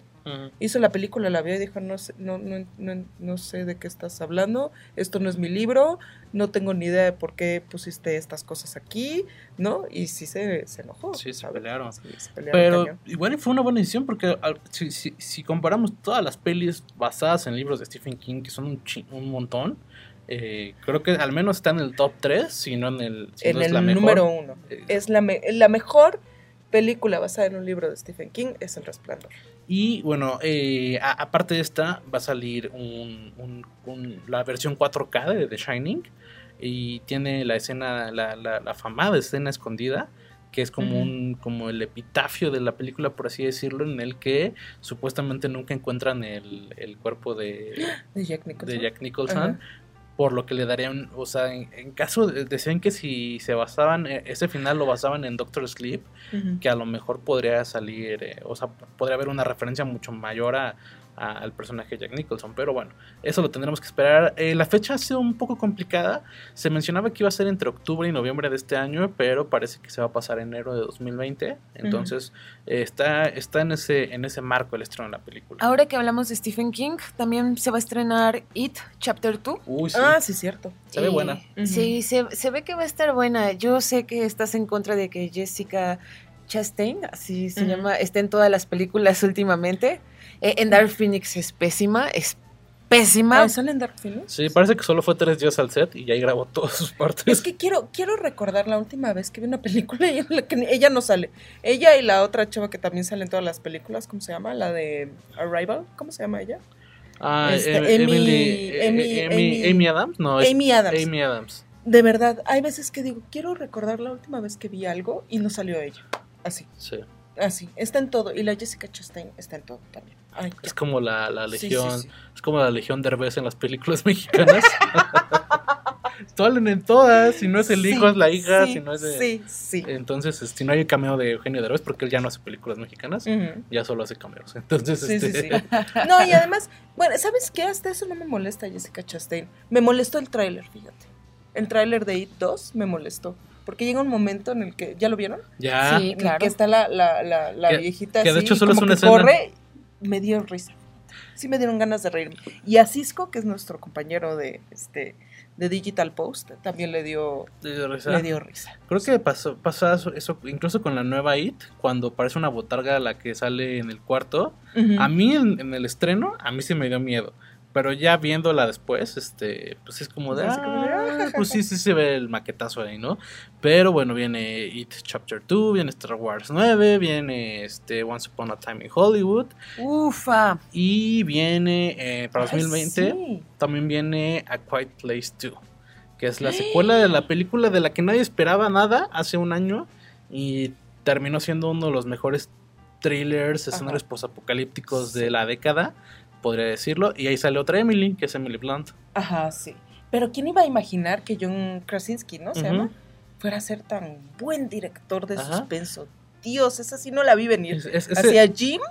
[0.60, 3.76] Hizo la película, la vio y dijo, no sé, no, no, no, no sé de
[3.76, 6.00] qué estás hablando, esto no es mi libro,
[6.34, 9.26] no tengo ni idea de por qué pusiste estas cosas aquí,
[9.58, 9.86] ¿no?
[9.90, 11.14] Y sí se, se enojó.
[11.14, 11.94] Sí, se pelearon.
[11.94, 13.00] Sí, se pelearon Pero cañón.
[13.06, 17.48] igual fue una buena decisión porque al- si, si- si comparamos todas las pelis basadas
[17.48, 19.78] en libros de Stephen King, que son un, chi- un montón,
[20.28, 23.48] eh, creo que al menos está en el top 3, si no en el, si
[23.48, 24.02] en no es el la mejor.
[24.02, 24.56] número uno.
[24.70, 26.20] Eh, Es la, me- la mejor
[26.72, 29.30] película basada en un libro de Stephen King, es El Resplandor.
[29.68, 34.76] Y bueno, eh, a- aparte de esta, va a salir un, un- un- la versión
[34.78, 36.04] 4K de The Shining.
[36.60, 40.10] Y tiene la escena, la, la, la famada escena escondida,
[40.52, 44.16] que es como un, como el epitafio de la película, por así decirlo, en el
[44.18, 47.76] que supuestamente nunca encuentran el, el cuerpo de,
[48.16, 48.76] De Jack Nicholson.
[48.78, 49.38] de Jack Nicholson.
[49.38, 49.60] Ajá.
[50.18, 53.54] Por lo que le darían, o sea, en, en caso, de- decían que si se
[53.54, 56.02] basaban, eh, ese final lo basaban en Doctor Sleep,
[56.60, 60.56] que a lo mejor podría salir, eh, o sea, podría haber una referencia mucho mayor
[60.56, 60.76] a,
[61.18, 62.92] a- al personaje de Jack Nicholson, pero bueno,
[63.24, 64.34] eso lo tendremos que esperar.
[64.38, 67.68] Eh, la fecha ha sido un poco complicada, se mencionaba que iba a ser entre
[67.70, 70.82] octubre y noviembre de este año, pero parece que se va a pasar enero de
[70.82, 72.32] 2020, entonces
[72.68, 75.58] eh, está, está en, ese, en ese marco el estreno de la película.
[75.66, 79.60] Ahora que hablamos de Stephen King, también se va a estrenar It Chapter 2.
[79.66, 80.72] Uy, sí, Ah, sí, cierto.
[80.88, 81.40] se ve Y- buena.
[81.66, 83.54] Sí, se, se ve que va a estar buena.
[83.54, 85.98] Yo sé que estás en contra de que Jessica
[86.48, 90.00] Chastain, así se llama, esté en todas las películas últimamente.
[90.42, 92.38] Eh, en Dark Phoenix es pésima, es
[92.90, 93.42] pésima.
[93.44, 94.32] Ah, ¿sale en Dark Phoenix?
[94.34, 96.92] Sí, parece que solo fue tres días al set y ya ahí grabó todas sus
[96.94, 97.26] partes.
[97.28, 100.44] Es que quiero, quiero recordar la última vez que vi una película y en la
[100.44, 101.30] que ella no sale.
[101.64, 104.54] Ella y la otra chava que también sale en todas las películas, ¿cómo se llama?
[104.54, 106.60] La de Arrival, ¿cómo se llama ella?
[107.20, 111.04] Ah, Este, Em- Amy- Emily, Amy- Amy, Amy- Amy Adams, no, Amy Adams.
[111.04, 111.66] Amy Adams.
[111.84, 115.40] De verdad, hay veces que digo, quiero recordar la última vez que vi algo y
[115.40, 116.06] no salió ella.
[116.44, 117.00] Así, Sí.
[117.40, 117.70] así.
[117.76, 118.34] Está en todo.
[118.36, 120.17] Y la Jessica Chastain está en todo también.
[120.38, 120.54] Ay.
[120.62, 122.10] Es como la, la Sí, sí, legión, sí.
[122.36, 124.64] es como la legión Derbez en las películas mexicanas.
[126.36, 128.94] Salen en todas, si no es el hijo, Sí, es la hija, sí, si no
[128.94, 129.18] es de...
[129.20, 129.84] Sí, sí.
[129.88, 132.40] Entonces, este, si no hay el cameo de Eugenio Derbez, porque él ya no hace
[132.40, 133.26] películas mexicanas,
[133.72, 134.56] ya solo hace cameos.
[134.56, 135.66] Entonces, Sí, sí, este, sí.
[136.08, 137.64] No, y además, bueno, ¿sabes qué?
[137.64, 139.48] Hasta eso no me molesta Jessica Chastain.
[139.70, 141.06] Me molestó el tráiler, fíjate.
[141.54, 143.36] El tráiler de It 2 me molestó.
[143.66, 145.42] Porque llega un momento en el que, ¿ya lo vieron?
[145.60, 146.00] ya...
[146.00, 146.16] Sí.
[146.18, 146.40] Claro.
[146.40, 148.86] que está la, la, la, la Que- viejita que de así, hecho solo es como
[148.86, 149.12] una que escena.
[149.12, 149.52] corre,
[150.02, 150.74] me dio risa.
[151.36, 152.36] Sí me dieron ganas de reírme.
[152.66, 155.16] Y a Cisco, que es nuestro compañero de este
[155.56, 158.12] de Digital Post, también le dio, risa.
[158.12, 158.80] le dio risa.
[158.88, 163.00] Creo que pasó, pasa eso, eso incluso con la nueva IT, cuando parece una botarga
[163.00, 164.54] la que sale en el cuarto.
[165.00, 167.34] A mí en, en el estreno, a mí sí me dio miedo.
[167.78, 171.94] Pero ya viéndola después, este, pues es como de, de, "Ah", pues sí, sí se
[171.94, 173.20] ve el maquetazo ahí, ¿no?
[173.62, 178.56] Pero bueno, viene It Chapter 2, viene Star Wars 9, viene este Once Upon a
[178.60, 179.46] Time in Hollywood
[179.78, 180.58] Ufa.
[180.72, 183.44] y viene eh, para Ay, 2020 sí.
[183.60, 185.54] también viene A Quiet Place 2,
[186.18, 189.54] que es la secuela de la película de la que nadie esperaba nada hace un
[189.54, 189.86] año
[190.32, 190.72] y
[191.04, 192.50] terminó siendo uno de los mejores
[193.02, 195.94] thrillers, escenarios posapocalípticos de la década,
[196.42, 197.14] podría decirlo.
[197.16, 198.90] Y ahí sale otra Emily, que es Emily Blunt.
[199.14, 199.76] Ajá, sí.
[200.12, 202.54] Pero ¿quién iba a imaginar que John Krasinski, ¿no?
[202.56, 202.90] Se llama,
[203.40, 205.58] fuera a ser tan buen director de Ajá.
[205.58, 206.08] suspenso.
[206.44, 207.76] Dios, esa sí no la vi venir.
[207.76, 208.82] Es, es- es Hacia el, Jim,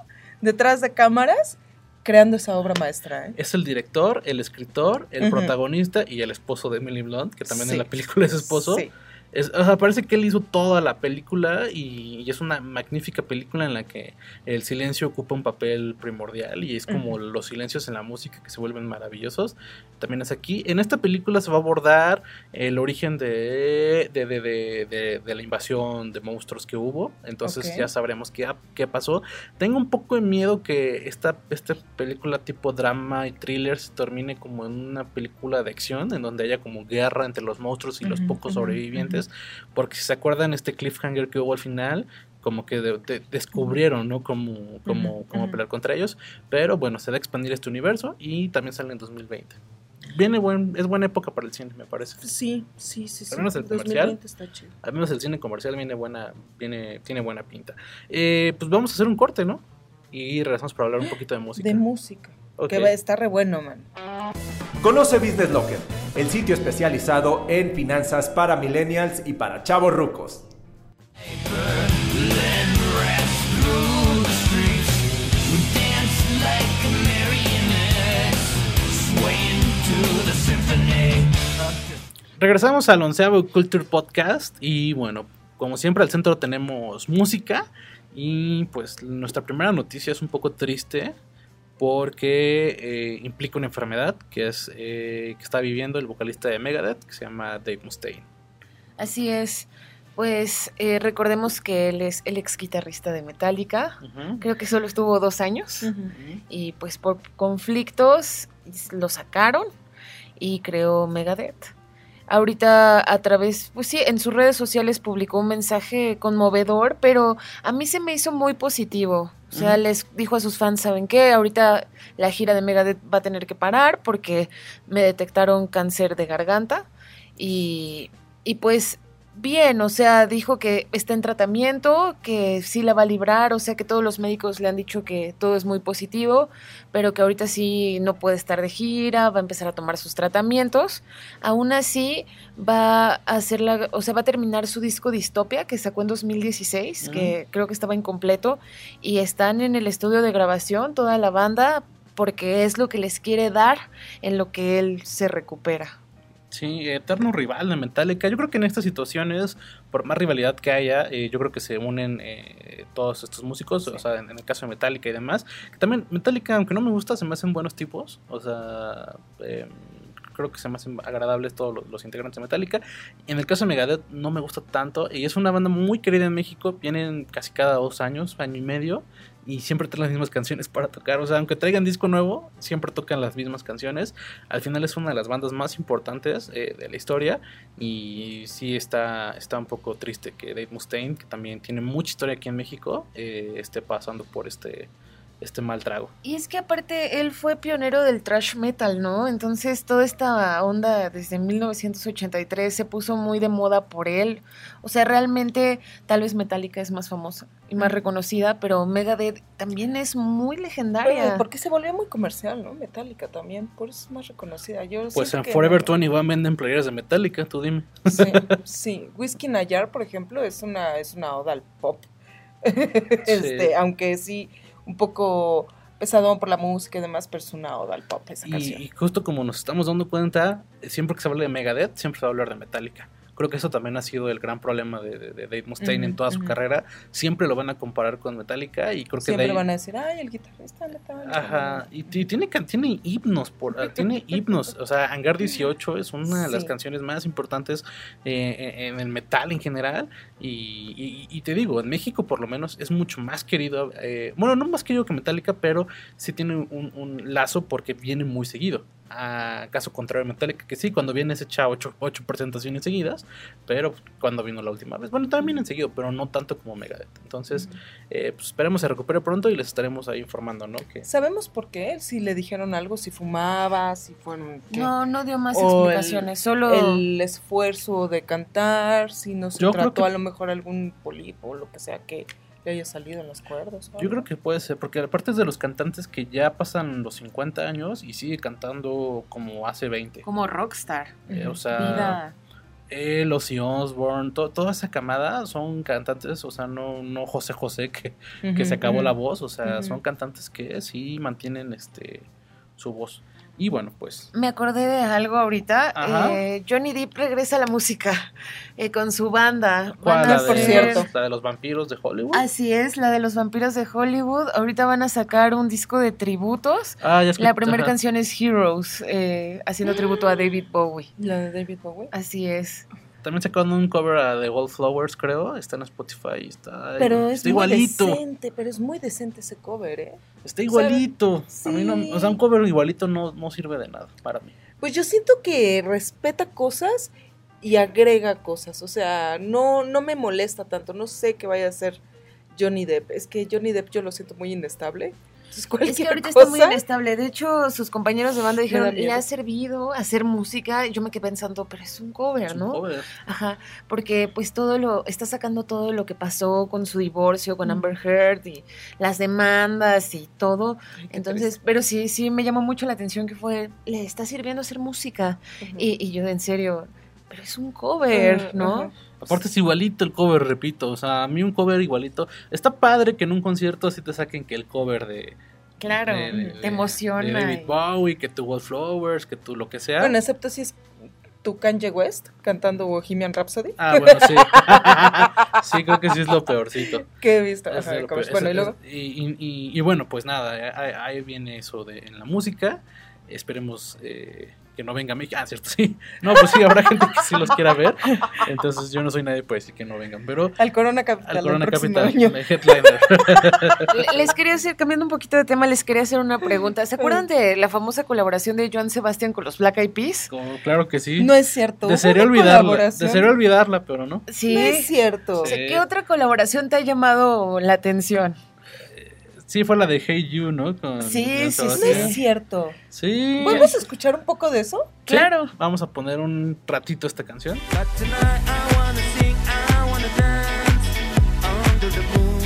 [0.41, 1.59] detrás de cámaras,
[2.03, 3.35] creando esa obra maestra, ¿eh?
[3.37, 7.71] es el director, el escritor, el protagonista y el esposo de Emily Blunt, que también
[7.71, 8.77] en la película es esposo.
[8.77, 8.91] Sí.
[9.37, 13.23] Es- o sea, parece que él hizo toda la película y, y es una magnífica
[13.23, 14.15] película en la que
[14.47, 17.19] el silencio ocupa un papel primordial y es como Ujú.
[17.19, 19.57] los silencios en la música que se vuelven maravillosos.
[19.99, 20.63] También es aquí.
[20.67, 22.23] En esta película se va a abordar
[22.53, 27.13] el origen de, de, de- de- la invasión de monstruos que hubo.
[27.25, 27.79] Entonces Ok.
[27.79, 29.23] ya sabremos qué, qué pasó.
[29.59, 34.37] Tengo un poco de miedo que esta, esta película tipo drama y thriller se termine
[34.37, 38.05] como en una película de acción, en donde haya como guerra entre los monstruos y
[38.07, 39.26] los Ujú, pocos ujú, sobrevivientes.
[39.75, 42.07] Porque si se acuerdan este cliffhanger que hubo al final,
[42.41, 44.23] como que de- de- descubrieron, ¿no?
[44.23, 46.17] Cómo, cómo, cómo pelear contra ellos.
[46.49, 49.57] Pero bueno, se va a expandir este universo y también sale en 2020.
[50.17, 52.17] Viene buen, es buena época para el cine, me parece.
[52.27, 53.25] Sí, sí, sí.
[53.25, 53.33] sí.
[53.35, 54.07] Al menos el comercial.
[54.17, 54.71] 2020 está chido.
[54.83, 57.75] Al menos el cine comercial viene buena, viene, tiene buena pinta.
[58.09, 59.61] Eh, pues vamos a hacer un corte, ¿no?
[60.13, 61.69] Y regresamos para hablar un poquito de música.
[61.69, 62.31] De música.
[62.57, 62.69] Ok.
[62.71, 63.83] Que va a estar re bueno, man.
[64.83, 65.79] Conoce Business Locker,
[66.15, 70.45] el sitio especializado en finanzas para millennials y para chavos rucos.
[82.39, 87.67] Regresamos al onceavo Culture Podcast y bueno, como siempre al centro tenemos música
[88.15, 91.15] y pues nuestra primera noticia es un poco triste
[91.79, 97.05] porque eh, implica una enfermedad que es eh, que está viviendo el vocalista de Megadeth
[97.05, 98.25] que se llama Dave Mustaine.
[98.97, 99.69] Así es.
[100.15, 103.99] Pues eh, recordemos que él es el ex guitarrista de Metallica.
[104.41, 105.85] Creo que solo estuvo dos años.
[106.49, 108.49] Y pues por conflictos
[108.93, 109.67] lo sacaron
[110.39, 111.76] y creó Megadeth.
[112.29, 117.73] Ahorita a través, pues sí, en sus redes sociales publicó un mensaje conmovedor, pero a
[117.73, 119.31] mí se me hizo muy positivo.
[119.49, 121.33] O sea, les dijo a sus fans, ¿saben qué?
[121.33, 121.87] Ahorita
[122.17, 124.51] la gira de Megadeth va a tener que parar porque
[124.87, 126.87] me detectaron cáncer de garganta.
[127.39, 128.11] Y,
[128.45, 128.99] y pues
[129.37, 133.59] bien, o sea, dijo que está en tratamiento, que sí la va a librar, o
[133.59, 136.49] sea que todos los médicos le han dicho que todo es muy positivo,
[136.93, 140.15] pero que ahorita sí no puede estar de gira, va a empezar a tomar sus
[140.15, 141.03] tratamientos.
[141.43, 145.79] Aún así, va a hacer la, o sea, va a terminar su disco Distopia que
[145.79, 148.59] sacó en 2016, que creo que estaba incompleto,
[149.03, 151.83] y están en el estudio de grabación toda la banda
[152.15, 153.79] porque es lo que les quiere dar
[154.23, 156.01] en lo que él se recupera.
[156.57, 158.29] Sí, eterno rival de Metallica.
[158.29, 159.59] Yo creo que en estas situaciones,
[159.91, 163.87] por más rivalidad que haya, eh, yo creo que se unen eh, todos estos músicos,
[163.89, 165.45] o sea, en, en el caso de Metallica y demás.
[165.71, 168.21] Que también Metallica, aunque no me gusta, se me hacen buenos tipos.
[168.31, 169.69] O sea, eh,
[170.33, 172.81] creo que se me hacen agradables todos los, los integrantes de Metallica.
[173.27, 176.25] En el caso de Megadeth no me gusta tanto y es una banda muy querida
[176.25, 176.73] en México.
[176.81, 179.03] Vienen casi cada dos años, año y medio.
[179.47, 181.21] Y siempre traen las mismas canciones para tocar.
[181.21, 184.15] O sea, aunque traigan disco nuevo, siempre tocan las mismas canciones.
[184.49, 187.41] Al final es una de las bandas más importantes eh, de la historia.
[187.79, 192.35] Y sí está, está un poco triste que Dave Mustaine, que también tiene mucha historia
[192.35, 194.89] aquí en México, eh, esté pasando por este
[195.41, 196.09] este mal trago.
[196.23, 199.29] Y es que aparte él fue pionero del thrash metal, ¿no?
[199.29, 204.41] Entonces toda esta onda desde 1983 se puso muy de moda por él.
[204.83, 209.97] O sea, realmente tal vez Metallica es más famosa y más reconocida, pero Megadeth también
[209.97, 211.25] es muy legendaria.
[211.25, 212.73] Pero, porque se volvió muy comercial, ¿no?
[212.73, 214.85] Metallica también, por eso es más reconocida.
[214.85, 217.85] Yo Pues en que Forever no- 21 venden playeras de Metallica, tú dime.
[218.07, 218.25] Sí,
[218.65, 219.11] sí.
[219.17, 221.99] Whisky Nayar, por ejemplo, es una, es una oda al pop.
[223.27, 224.49] este, aunque sí,
[224.87, 225.67] un poco
[225.99, 228.83] pesadón por la música y demás, pero es una oda al pop esa Y, canción.
[228.83, 232.27] y justo como nos estamos dando cuenta, siempre que se habla de Megadeth, siempre se
[232.27, 233.09] va a hablar de Metallica.
[233.37, 236.17] Creo que eso también ha sido el gran problema de, de- de Dave Mustaine en
[236.17, 236.85] toda su carrera.
[237.11, 239.97] Siempre lo van a comparar con Metallica y creo que Siempre ahí- van a decir,
[239.97, 241.39] ay, el guitarrista Metallica.
[241.39, 246.45] Ajá, y, ti- tiene, tiene himnos, por, tiene himnos, o sea, Hangar 18 es una
[246.45, 246.69] de las Sí.
[246.69, 247.85] canciones más importantes
[248.25, 250.09] eh, en en el metal en general,
[250.41, 250.49] y,
[250.97, 254.57] y- y te digo, en México por lo menos es mucho más querido, eh, bueno,
[254.57, 258.85] no más querido que Metallica, pero sí tiene un, un lazo porque viene muy seguido,
[259.11, 263.25] a caso contrario Metallica, que sí, cuando viene se echa ocho, ocho presentaciones seguidas,
[263.67, 267.09] pero cuando vino la última vez, bueno, también vienen seguido, pero no tanto como Megadeth,
[267.23, 267.69] entonces,
[268.11, 270.79] eh, pues esperemos se recupere pronto y les estaremos ahí informando, ¿no?
[270.93, 272.01] Que, ¿Sabemos por qué?
[272.01, 274.61] Si le dijeron algo, si fumaba, si fueron...
[274.73, 274.81] qué?
[274.81, 276.73] No, no dio más O el- explicaciones, solo...
[276.75, 281.49] el esfuerzo de cantar, si no se Yo trató que- a lo mejor algún polipo
[281.49, 282.27] o lo que sea que
[282.71, 283.91] haya salido en las cuerdas.
[283.95, 287.03] o Yo creo que puede ser, porque aparte es de los cantantes que ya pasan
[287.03, 290.23] los 50 años y sigue cantando como hace 20.
[290.23, 291.09] Como rockstar.
[291.29, 292.35] Eh, o sea, Vida.
[292.89, 297.91] él, Ozzy Osbourne, to- toda esa camada son cantantes, o sea, no, no José José
[297.91, 298.15] que,
[298.55, 302.23] que se acabó la voz, o sea, son cantantes que sí mantienen este
[302.77, 303.23] su voz.
[303.59, 305.95] Y bueno, pues Me acordé de algo ahorita.
[306.31, 308.13] Eh, Johnny Depp regresa a la música
[308.77, 309.85] eh, con su banda.
[309.87, 311.07] La por de, hacer- cierto.
[311.15, 312.37] la de los vampiros de Hollywood.
[312.37, 314.49] Así es, la de los vampiros de Hollywood.
[314.55, 316.99] Ahorita van a sacar un disco de tributos.
[317.03, 321.09] Ah, ya escuché, La primera canción es Heroes, eh, haciendo tributo a David Bowie.
[321.19, 322.09] La de David Bowie.
[322.13, 322.87] Así es.
[323.27, 325.57] También sacaron un cover a The Wallflowers, creo.
[325.57, 326.47] Está en Spotify.
[326.49, 328.07] Está, Pero es está muy igualito.
[328.07, 330.15] decente, pero es muy decente ese cover, ¿eh?
[330.45, 331.43] Está igualito.
[331.65, 334.53] A mí no, o sea, un cover igualito no, no sirve de nada para mí.
[334.79, 337.11] Pues yo siento que respeta cosas
[337.61, 338.81] y agrega cosas.
[338.83, 340.93] O sea, no, no me molesta tanto.
[340.93, 341.99] No sé qué vaya a hacer
[342.57, 343.11] Johnny Depp.
[343.11, 345.15] Es que Johnny Depp yo lo siento muy inestable.
[345.49, 347.17] Entonces, Es que ahorita cosa, está muy inestable.
[347.17, 350.87] De hecho, sus compañeros de banda da dijeron, le ha servido hacer música.
[350.87, 352.73] Y yo me quedé pensando, pero es un cover, Es un ¿no?
[352.73, 353.03] cover.
[353.27, 357.71] Ajá, porque pues todo lo, está sacando todo lo que pasó con su divorcio, con
[357.71, 358.65] Amber Heard y
[358.99, 360.79] las demandas y todo.
[361.11, 364.79] Entonces, pero sí, sí me llamó mucho la atención que fue, le está sirviendo hacer
[364.79, 365.39] música.
[365.79, 366.87] Y, y yo, en serio,
[367.29, 368.93] pero es un cover, ¿no?
[369.21, 370.91] Aparte es igualito el cover, repito.
[370.91, 372.29] O sea, a mí un cover igualito.
[372.51, 375.37] Está padre que en un concierto así te saquen que el cover de...
[375.79, 377.23] Claro, de- de- te emociona.
[377.23, 380.01] de David y- Bowie, que tu Wallflowers, que tu lo que sea.
[380.01, 380.75] Bueno, excepto si es
[381.43, 383.73] tu Kanye West cantando Bohemian Rhapsody.
[383.79, 384.35] Ah, bueno, sí.
[385.63, 387.05] sí, creo que sí es lo peorcito.
[387.21, 387.71] ¿Qué he visto?
[387.71, 388.31] Ajá, peor.
[388.33, 388.77] Bueno, y luego.
[388.85, 392.83] y- y- y bueno, pues nada, ahí, ahí viene eso de en la música.
[393.29, 395.41] Esperemos eh, que no venga México.
[395.41, 395.97] Ah, cierto, sí.
[396.23, 397.95] No, pues sí, habrá gente que sí los quiera ver.
[398.47, 400.25] Entonces yo no soy nadie para decir que no vengan.
[400.27, 401.37] Pero Al Corona Capital.
[401.37, 402.13] al Corona Capital,
[404.17, 406.85] Les quería hacer, cambiando un poquito de tema, les quería hacer una pregunta.
[406.87, 410.29] ¿Se acuerdan de la famosa colaboración de Joan Sebastián con los Black Eyed Peas?
[410.29, 411.23] Como, claro que sí.
[411.25, 411.87] No es cierto.
[411.87, 412.77] Desearía olvidarla.
[412.77, 414.23] Desearía olvidarla, pero no.
[414.29, 414.55] Sí.
[414.55, 415.43] No es cierto.
[415.43, 418.35] O sea, ¿Qué otra colaboración te ha llamado la atención?
[419.47, 420.77] Sí, fue la de Hey You, ¿no?
[420.77, 421.91] Con Sí, sí, Sebastián.
[422.09, 422.71] es cierto.
[422.89, 423.43] Sí.
[423.45, 424.85] ¿Podemos escuchar un poco de eso?
[425.07, 425.47] Sí, Claro.
[425.57, 427.57] Vamos a poner un ratito esta canción.
[427.71, 430.99] But tonight I wanna sing, I wanna dance
[431.73, 432.41] under the moon.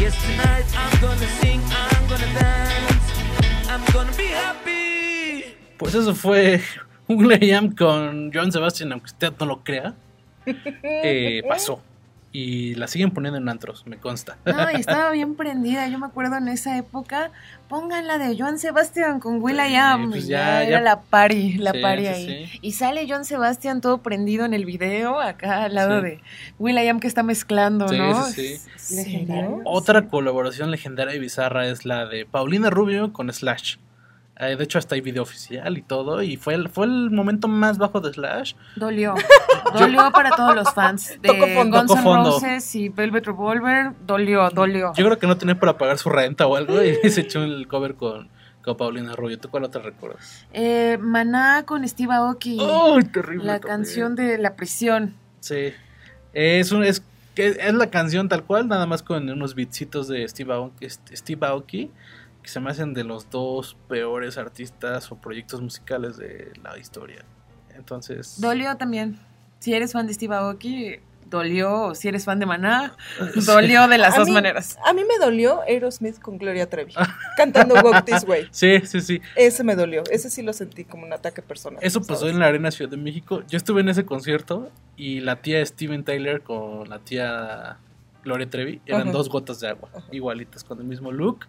[0.00, 3.70] Yes, tonight I'm gonna sing, I'm gonna dance.
[3.70, 5.54] I'm gonna be happy.
[5.78, 6.60] Pues eso fue
[7.06, 9.94] un Liam con Joan Sebastian, aunque usted no lo crea.
[10.82, 11.80] eh, pasó.
[12.40, 14.36] Y la siguen poniendo en antros, me consta.
[14.46, 15.88] No, y estaba bien prendida.
[15.88, 17.32] Yo me acuerdo en esa época,
[17.68, 20.10] pongan la de Joan Sebastián con Will I Am.
[20.10, 22.46] pues y ya- ya, era ya- la party, la Sí, party sí, ahí.
[22.46, 22.58] sí.
[22.62, 26.06] Y sale Joan Sebastián todo prendido en el video, acá al lado Sí.
[26.06, 26.20] de
[26.60, 28.24] Will I Am que está mezclando, Sí, ¿no?
[28.26, 28.94] sí, sí.
[28.96, 29.60] Legendario.
[29.64, 33.78] Otra colaboración legendaria y bizarra es la de Paulina Rubio con Slash.
[34.40, 36.22] Eh, de hecho, hasta hay video oficial y todo.
[36.22, 38.54] Y fue el, fue el momento más bajo de Slash.
[38.76, 39.14] Dolió.
[39.76, 41.78] Dolió para todos los fans de Tocó fondo.
[41.78, 42.04] Guns N'.
[42.04, 43.92] Roses y Velvet Revolver.
[44.06, 44.92] Dolió, dolió.
[44.94, 46.80] Yo creo que no tenía para pagar su renta o algo.
[46.82, 48.28] Y se echó el cover con,
[48.62, 49.40] con Paulina Rubio.
[49.40, 50.46] ¿Tú cuál otra recuerdas?
[50.52, 52.58] Eh, Maná con Steve Aoki.
[52.60, 53.44] ¡Ay, terrible!
[53.44, 53.76] la también.
[53.76, 55.14] canción de La Prisión.
[55.40, 55.72] Sí.
[56.32, 57.02] Es, un, es
[57.34, 61.44] Que es la canción tal cual, nada más con unos beatsitos de Steve Aoki, Steve
[61.44, 61.90] Aoki,
[62.48, 67.22] que se me hacen de los dos peores artistas o proyectos musicales de la historia.
[67.76, 69.18] Entonces, Dolió también.
[69.58, 70.96] Si eres fan de Steve Aoki,
[71.26, 71.94] dolió.
[71.94, 72.96] Si eres fan de Maná,
[73.46, 74.78] dolió de las A dos mí- maneras.
[74.86, 76.94] A mí me dolió Aerosmith con Gloria Trevi
[77.36, 78.48] cantando Walk This Way.
[78.50, 79.20] sí, sí, sí.
[79.36, 80.02] Ese me dolió.
[80.10, 81.80] Ese sí lo sentí como un ataque personal.
[81.82, 82.32] Eso pasó ¿sabes?
[82.32, 83.42] en la Arena Ciudad de México.
[83.46, 87.76] Yo estuve en ese concierto y la tía Steven Tyler con la tía
[88.28, 89.10] Gloria Trevi eran Ajá.
[89.12, 90.06] dos gotas de agua, Ajá.
[90.12, 91.46] igualitas, con el mismo look.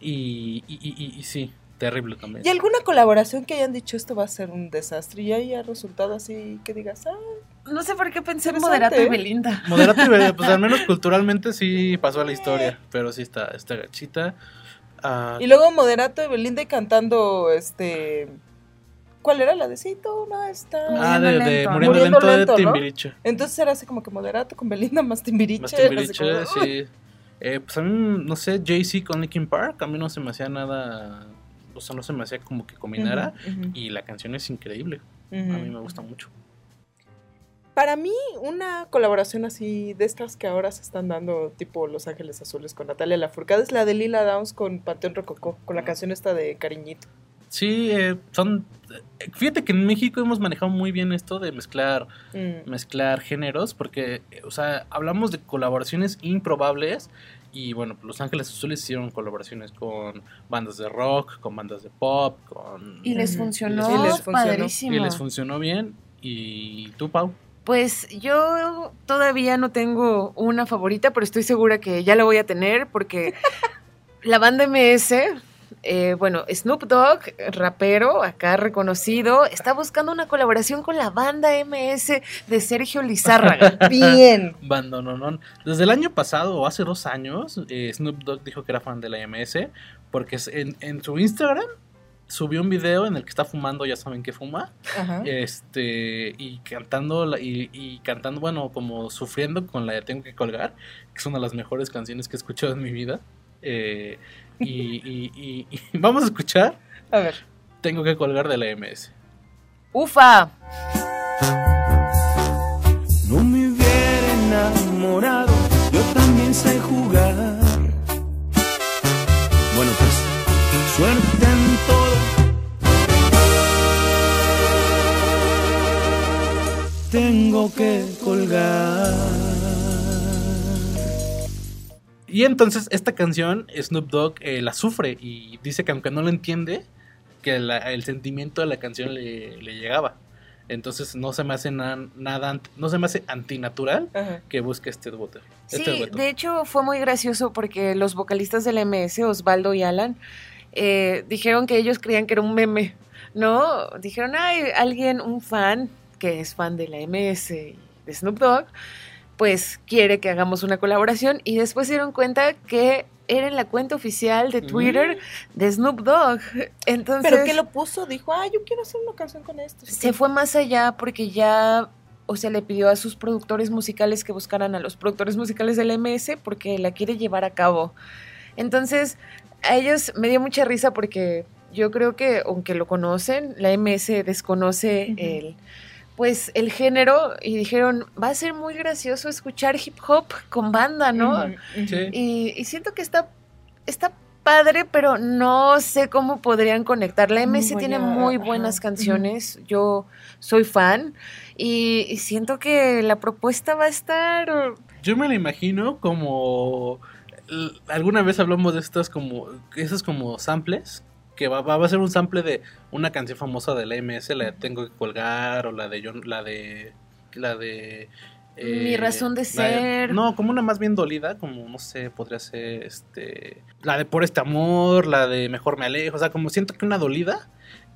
[0.00, 0.78] Y, y,
[1.18, 2.46] y- sí, terrible también.
[2.46, 6.14] ¿Y alguna colaboración que hayan dicho esto va a ser un desastre y haya resultado
[6.14, 9.08] así que digas, ah, No sé por qué pensé en Moderato y ¿eh?
[9.10, 9.62] Belinda.
[9.68, 13.46] Moderato y Belinda, pues al menos culturalmente sí pasó a la historia, pero sí está,
[13.48, 14.34] está gachita.
[15.02, 18.28] Ah, y luego Moderato y Belinda cantando este
[19.22, 20.90] ¿Cuál era la de sí, tú no estás?
[20.96, 21.70] ah, de, Muriendo de lento.
[21.70, 22.72] Muriendo, Muriendo Lento, de ¿no?
[22.72, 23.14] Timbiriche.
[23.22, 25.62] Entonces era así como que Moderato con Belinda más Timbiriche.
[25.62, 26.84] Más Timbiriche, como, sí.
[27.40, 30.30] Eh, pues a mí, no sé, Jay-Z con Linkin Park, a mí no se me
[30.30, 31.26] hacía nada,
[31.74, 33.34] o sea, no se me hacía como que combinara.
[33.72, 35.00] Y la canción es increíble,
[35.32, 36.28] a mí me gusta mucho.
[37.72, 38.12] Para mí,
[38.42, 42.88] una colaboración así de estas que ahora se están dando, tipo Los Ángeles Azules con
[42.88, 46.56] Natalia Lafourcade, es la de Lila Downs con Panteón Rococó, con la canción esta de
[46.56, 47.08] Cariñito.
[47.48, 48.66] Sí, eh, son.
[49.34, 52.68] Fíjate que en México hemos manejado muy bien esto de mezclar, Mm.
[52.70, 57.10] mezclar géneros, porque, eh, o sea, hablamos de colaboraciones improbables.
[57.52, 61.90] Y bueno, pues Los Ángeles Azules hicieron colaboraciones con bandas de rock, con bandas de
[61.90, 63.00] pop, con.
[63.02, 64.32] Y les funcionó, Y les funcionó.
[64.56, 64.94] padrísimo.
[64.94, 65.94] y les funcionó bien.
[66.22, 67.32] ¿Y tú, Pau?
[67.64, 72.46] Pues yo todavía no tengo una favorita, pero estoy segura que ya la voy a
[72.46, 73.34] tener porque
[74.22, 75.14] la banda MS,
[75.82, 77.20] eh, bueno, Snoop Dogg,
[77.52, 83.78] rapero, acá reconocido, está buscando una colaboración con la banda MS de Sergio Lizárraga.
[83.88, 84.56] Bien.
[84.62, 85.40] Bandononón.
[85.64, 89.00] Desde el año pasado o hace dos años, eh, Snoop Dogg dijo que era fan
[89.00, 89.68] de la MS
[90.10, 91.66] porque en, en su Instagram
[92.30, 95.22] subió un video en el que está fumando, ya saben que fuma, Ajá.
[95.24, 100.74] este y cantando y, y cantando, bueno, como sufriendo con la de Tengo que colgar,
[101.12, 103.20] que es una de las mejores canciones que he escuchado en mi vida.
[103.62, 104.18] Eh,
[104.60, 106.78] y, y- y- y vamos a escuchar
[107.10, 107.34] A ver.
[107.80, 109.10] Tengo que colgar de la MS.
[109.92, 110.50] ¡Ufa!
[113.28, 115.52] No me hubiera enamorado,
[115.92, 117.34] yo también sé jugar.
[119.76, 120.14] Bueno, pues,
[120.96, 122.10] suerte en todo.
[127.10, 129.29] Tengo que colgar.
[132.30, 136.28] Y entonces esta canción Snoop Dogg eh, la sufre y dice que aunque no lo
[136.28, 136.84] entiende,
[137.42, 140.16] que la- el sentimiento de la canción le, le llegaba.
[140.68, 144.40] Entonces no se me hace na- nada, no se me hace antinatural Ajá.
[144.48, 145.40] que busque este dueto.
[145.66, 150.16] Sí, Este de hecho fue muy gracioso porque los vocalistas del MS, Osvaldo y Alan,
[150.72, 152.94] eh, dijeron que ellos creían que era un meme,
[153.34, 153.88] ¿no?
[154.00, 155.88] Dijeron, ay, alguien, un fan,
[156.20, 157.76] que es fan de la MS y
[158.06, 158.66] de Snoop Dogg,
[159.40, 163.64] pues quiere que hagamos una colaboración y después se dieron cuenta que era en la
[163.64, 165.16] cuenta oficial de Twitter
[165.54, 166.40] de Snoop Dogg.
[166.84, 168.04] Entonces, ¿Pero qué lo puso?
[168.04, 169.86] Dijo, ah, yo quiero hacer una canción con esto.
[169.86, 171.88] se fue más allá porque ya,
[172.26, 175.98] o sea, le pidió a sus productores musicales que buscaran a los productores musicales del
[175.98, 177.94] MS porque la quiere llevar a cabo.
[178.58, 179.16] Entonces,
[179.62, 184.22] a ellos me dio mucha risa porque yo creo que, aunque lo conocen, la MS
[184.26, 185.56] desconoce el
[186.20, 191.12] pues el género y dijeron va a ser muy gracioso escuchar hip hop con banda,
[191.12, 191.46] ¿no?
[191.74, 191.96] Sí.
[192.12, 193.30] Y, y siento que está,
[193.86, 194.12] está
[194.42, 197.30] padre, pero no sé cómo podrían conectar.
[197.30, 200.04] La Muy MS tiene muy ajá, buenas canciones, yo
[200.40, 201.14] soy fan
[201.56, 204.74] y, y siento que la propuesta va a estar...
[205.02, 207.00] Yo me la imagino como
[207.88, 211.02] alguna vez hablamos de estas como esos como samples
[211.40, 212.60] que va, va a ser un sample de
[212.90, 216.12] una canción famosa de la MS, la de Tengo que colgar o la de yo,
[216.12, 216.92] la de
[217.32, 218.10] la de
[218.58, 220.12] eh, Mi razón de ser.
[220.12, 224.22] no, como una más bien dolida, como no sé, podría ser este la de por
[224.22, 227.48] este amor, la de mejor me alejo, o sea, como siento que una dolida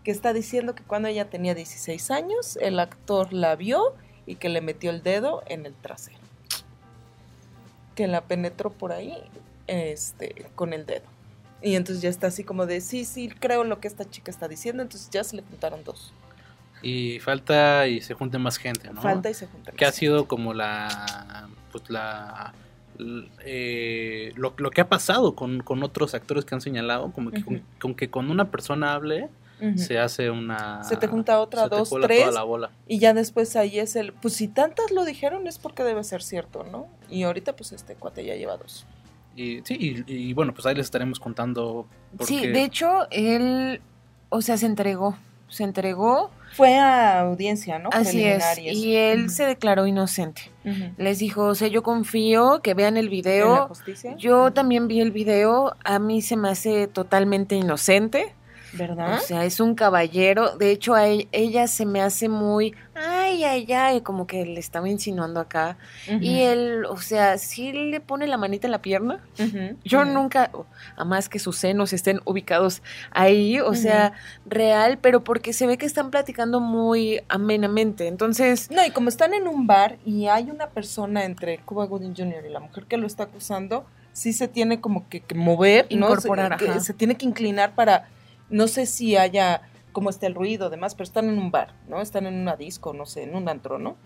[0.05, 3.95] que está diciendo que cuando ella tenía 16 años, el actor la vio
[4.27, 6.19] y que le metió el dedo en el trasero.
[7.95, 9.19] Que la penetró por ahí
[9.67, 11.05] este, con el dedo.
[11.63, 14.49] Y entonces ya está así como de, sí, sí, creo lo que esta chica está
[14.49, 16.13] diciendo, entonces ya se le juntaron dos.
[16.83, 19.03] Y falta y se junte más gente, ¿no?
[19.03, 19.75] Falta y se juntan.
[19.75, 19.95] que ha más.
[19.97, 22.55] sido como la pues la
[23.45, 27.45] eh, lo, lo que ha pasado con, con otros actores que han señalado como que
[27.79, 29.29] con, que con una persona hable
[29.77, 32.21] se hace una Se te junta otra, se te dos, cuela tres.
[32.21, 35.59] toda la bola Y ya después ahí es el, pues si tantas lo dijeron es
[35.59, 36.87] porque debe ser cierto, ¿no?
[37.11, 38.87] Y ahorita pues este cuate ya lleva dos.
[39.35, 41.89] y sí y, y bueno pues ahí les estaremos contando
[42.21, 43.81] Sí, de hecho, él,
[44.29, 45.17] o sea, se entregó,
[45.49, 47.91] se entregó, Fue a audiencia, ¿no?
[47.93, 50.51] así es, y él se declaró inocente.
[50.99, 53.69] Les dijo, o sea, yo confío, que vean el ¿En la video.
[53.69, 54.15] justicia?
[54.19, 58.35] Yo también vi el video, a mí se me hace totalmente inocente.
[58.73, 59.19] ¿Verdad?
[59.19, 60.57] O sea, es un caballero.
[60.57, 64.61] De hecho, a e- ella se me hace muy, ay, ay, ay, como que le
[64.61, 65.77] estaba insinuando acá.
[66.21, 69.21] Y él, o sea, sí le pone la manita en la pierna.
[69.85, 70.51] Yo nunca,
[70.97, 74.13] a más que sus senos estén ubicados ahí, o sea,
[74.47, 78.07] real, pero porque se ve que están platicando muy amenamente.
[78.07, 82.15] Entonces, No, y como están en un bar y hay una persona entre Cuba Gooding
[82.17, 82.45] Jr.
[82.47, 86.07] y la mujer que lo está acusando, sí se tiene como que, que mover, ¿no?
[86.09, 86.81] Incorporar, se, que ajá.
[86.81, 88.09] se tiene que inclinar para,
[88.51, 92.01] no sé si haya, cómo está el ruido, demás, pero están en un bar, ¿no?
[92.01, 93.97] Están en una disco, no sé, en un antro, ¿no?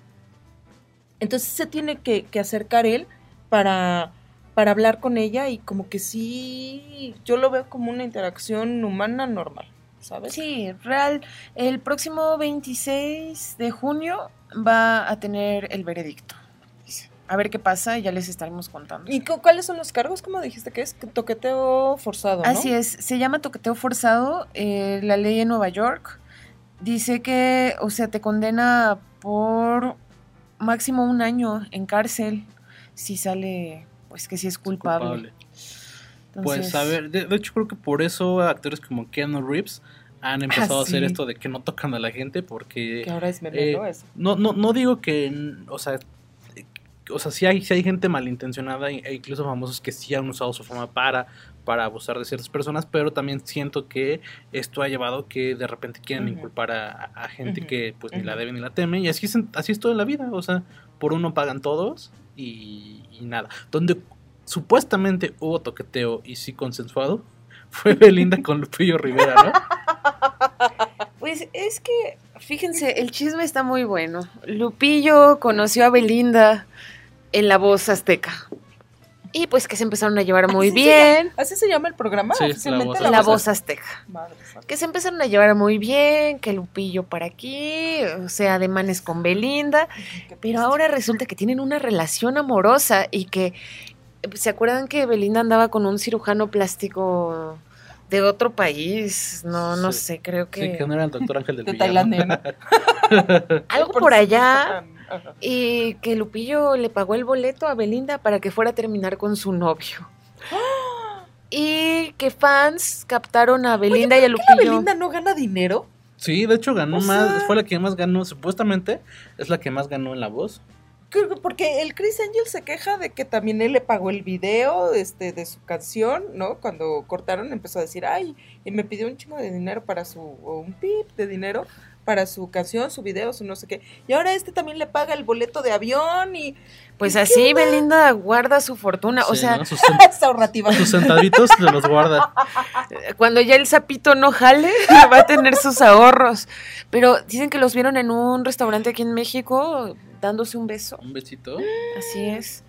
[1.20, 3.07] Entonces se tiene que, que acercar él
[3.49, 4.12] para,
[4.55, 9.26] para hablar con ella y como que sí, yo lo veo como una interacción humana
[9.26, 9.66] normal,
[10.01, 10.32] ¿sabes?
[10.32, 11.22] sí, real,
[11.55, 14.30] el próximo 26 de junio
[14.66, 16.34] va a tener el veredicto.
[17.28, 19.10] A ver qué pasa, ya les estaremos contando.
[19.10, 20.20] ¿Y cu- cuáles son los cargos?
[20.22, 20.94] ¿Cómo dijiste que es?
[21.14, 22.48] Toqueteo forzado, ¿no?
[22.48, 24.46] Así es, se llama toqueteo forzado.
[24.54, 26.18] eh, la ley en Nueva York
[26.80, 29.96] dice que, o sea, te condena por
[30.58, 32.44] máximo un año en cárcel
[32.94, 35.30] si sale, pues que si es culpable.
[35.30, 35.32] culpable.
[36.44, 39.82] Pues a ver, de, de hecho creo que por eso actores como Keanu Reeves
[40.20, 41.06] han empezado a hacer sí.
[41.06, 43.84] esto de que no tocan a la gente porque Que ahora es meme, eh, ¿no?
[43.86, 44.06] Eso.
[44.14, 45.98] no, no, no digo que, o sea,
[47.11, 50.28] o sea, sí hay, sí hay gente malintencionada e e incluso famosos que sí han
[50.28, 51.26] usado su fama para,
[51.64, 54.20] para abusar de ciertas personas, pero también siento que
[54.53, 56.34] esto ha llevado que de repente quieren Ujú.
[56.36, 59.36] inculpar a, a gente que pues ni la debe ni la teme y así es,
[59.55, 60.62] así es todo en la vida, o sea,
[60.98, 63.48] por uno pagan todos y, y nada.
[63.70, 63.98] Donde
[64.44, 67.22] supuestamente hubo toqueteo y sí consensuado
[67.70, 69.53] fue Belinda con Lupillo Rivera, ¿no?
[71.18, 74.28] Pues es que, fíjense, el chisme está muy bueno.
[74.47, 76.66] Lupillo conoció a Belinda
[77.32, 78.32] en la voz azteca.
[79.34, 81.32] Y pues que se empezaron a llevar muy ¿Así se bien.
[81.38, 82.34] ¿Así se llama el programa?
[82.34, 83.01] Sí, oficialmente?
[83.01, 84.05] La La Voz azteca.
[84.07, 84.34] Madre.
[84.66, 89.01] Que se empezaron a llevar muy bien, que Lupillo para aquí, o sea, de manes
[89.01, 89.88] con Belinda.
[90.40, 93.55] Pero ahora resulta que tienen una relación amorosa y que,
[94.34, 97.57] ¿se acuerdan que Belinda andaba con un cirujano plástico
[98.20, 99.42] de otro país?
[99.44, 99.98] No, no Sí.
[100.00, 100.60] sé, creo que...
[100.72, 101.74] Sí, que no era el doctor Ángel del De.
[101.74, 102.34] Tailandia, ¿no?
[103.68, 104.84] Algo Por por allá.
[105.40, 109.36] Y que Lupillo le pagó el boleto a Belinda para que fuera a terminar con
[109.36, 110.08] su novio.
[111.54, 114.70] Y que fans captaron a Belinda y a ¿Qué la Lupillo.
[114.70, 115.86] Belinda no gana dinero?
[116.16, 119.00] Sí, de hecho ganó O más, sea- fue la que más ganó, supuestamente
[119.36, 120.62] es la que más ganó en la voz.
[121.42, 125.32] Porque el Chris Angel se queja de que también él le pagó el video este,
[125.32, 126.58] de su canción, ¿no?
[126.58, 130.20] Cuando cortaron empezó a decir, ay, y me pidió un chingo de dinero para su,
[130.20, 131.66] o un pip de dinero
[132.04, 133.80] para su canción, su video, su no sé qué.
[134.08, 136.56] Y ahora este también le paga el boleto de avión y
[136.98, 137.54] Pues ¿Qué así?
[137.54, 139.24] Belinda guarda su fortuna.
[139.28, 139.64] o sea, ¿no?
[139.64, 140.72] sus, es ahorrativa.
[140.72, 142.32] sus centavitos se los guarda.
[143.16, 144.70] cuando ya el sapito no jale,
[145.12, 146.48] va a tener sus ahorros.
[146.90, 150.96] Pero dicen que los vieron en un restaurante aquí en México dándose un beso.
[151.02, 151.58] Un besito.
[151.98, 152.64] Así es.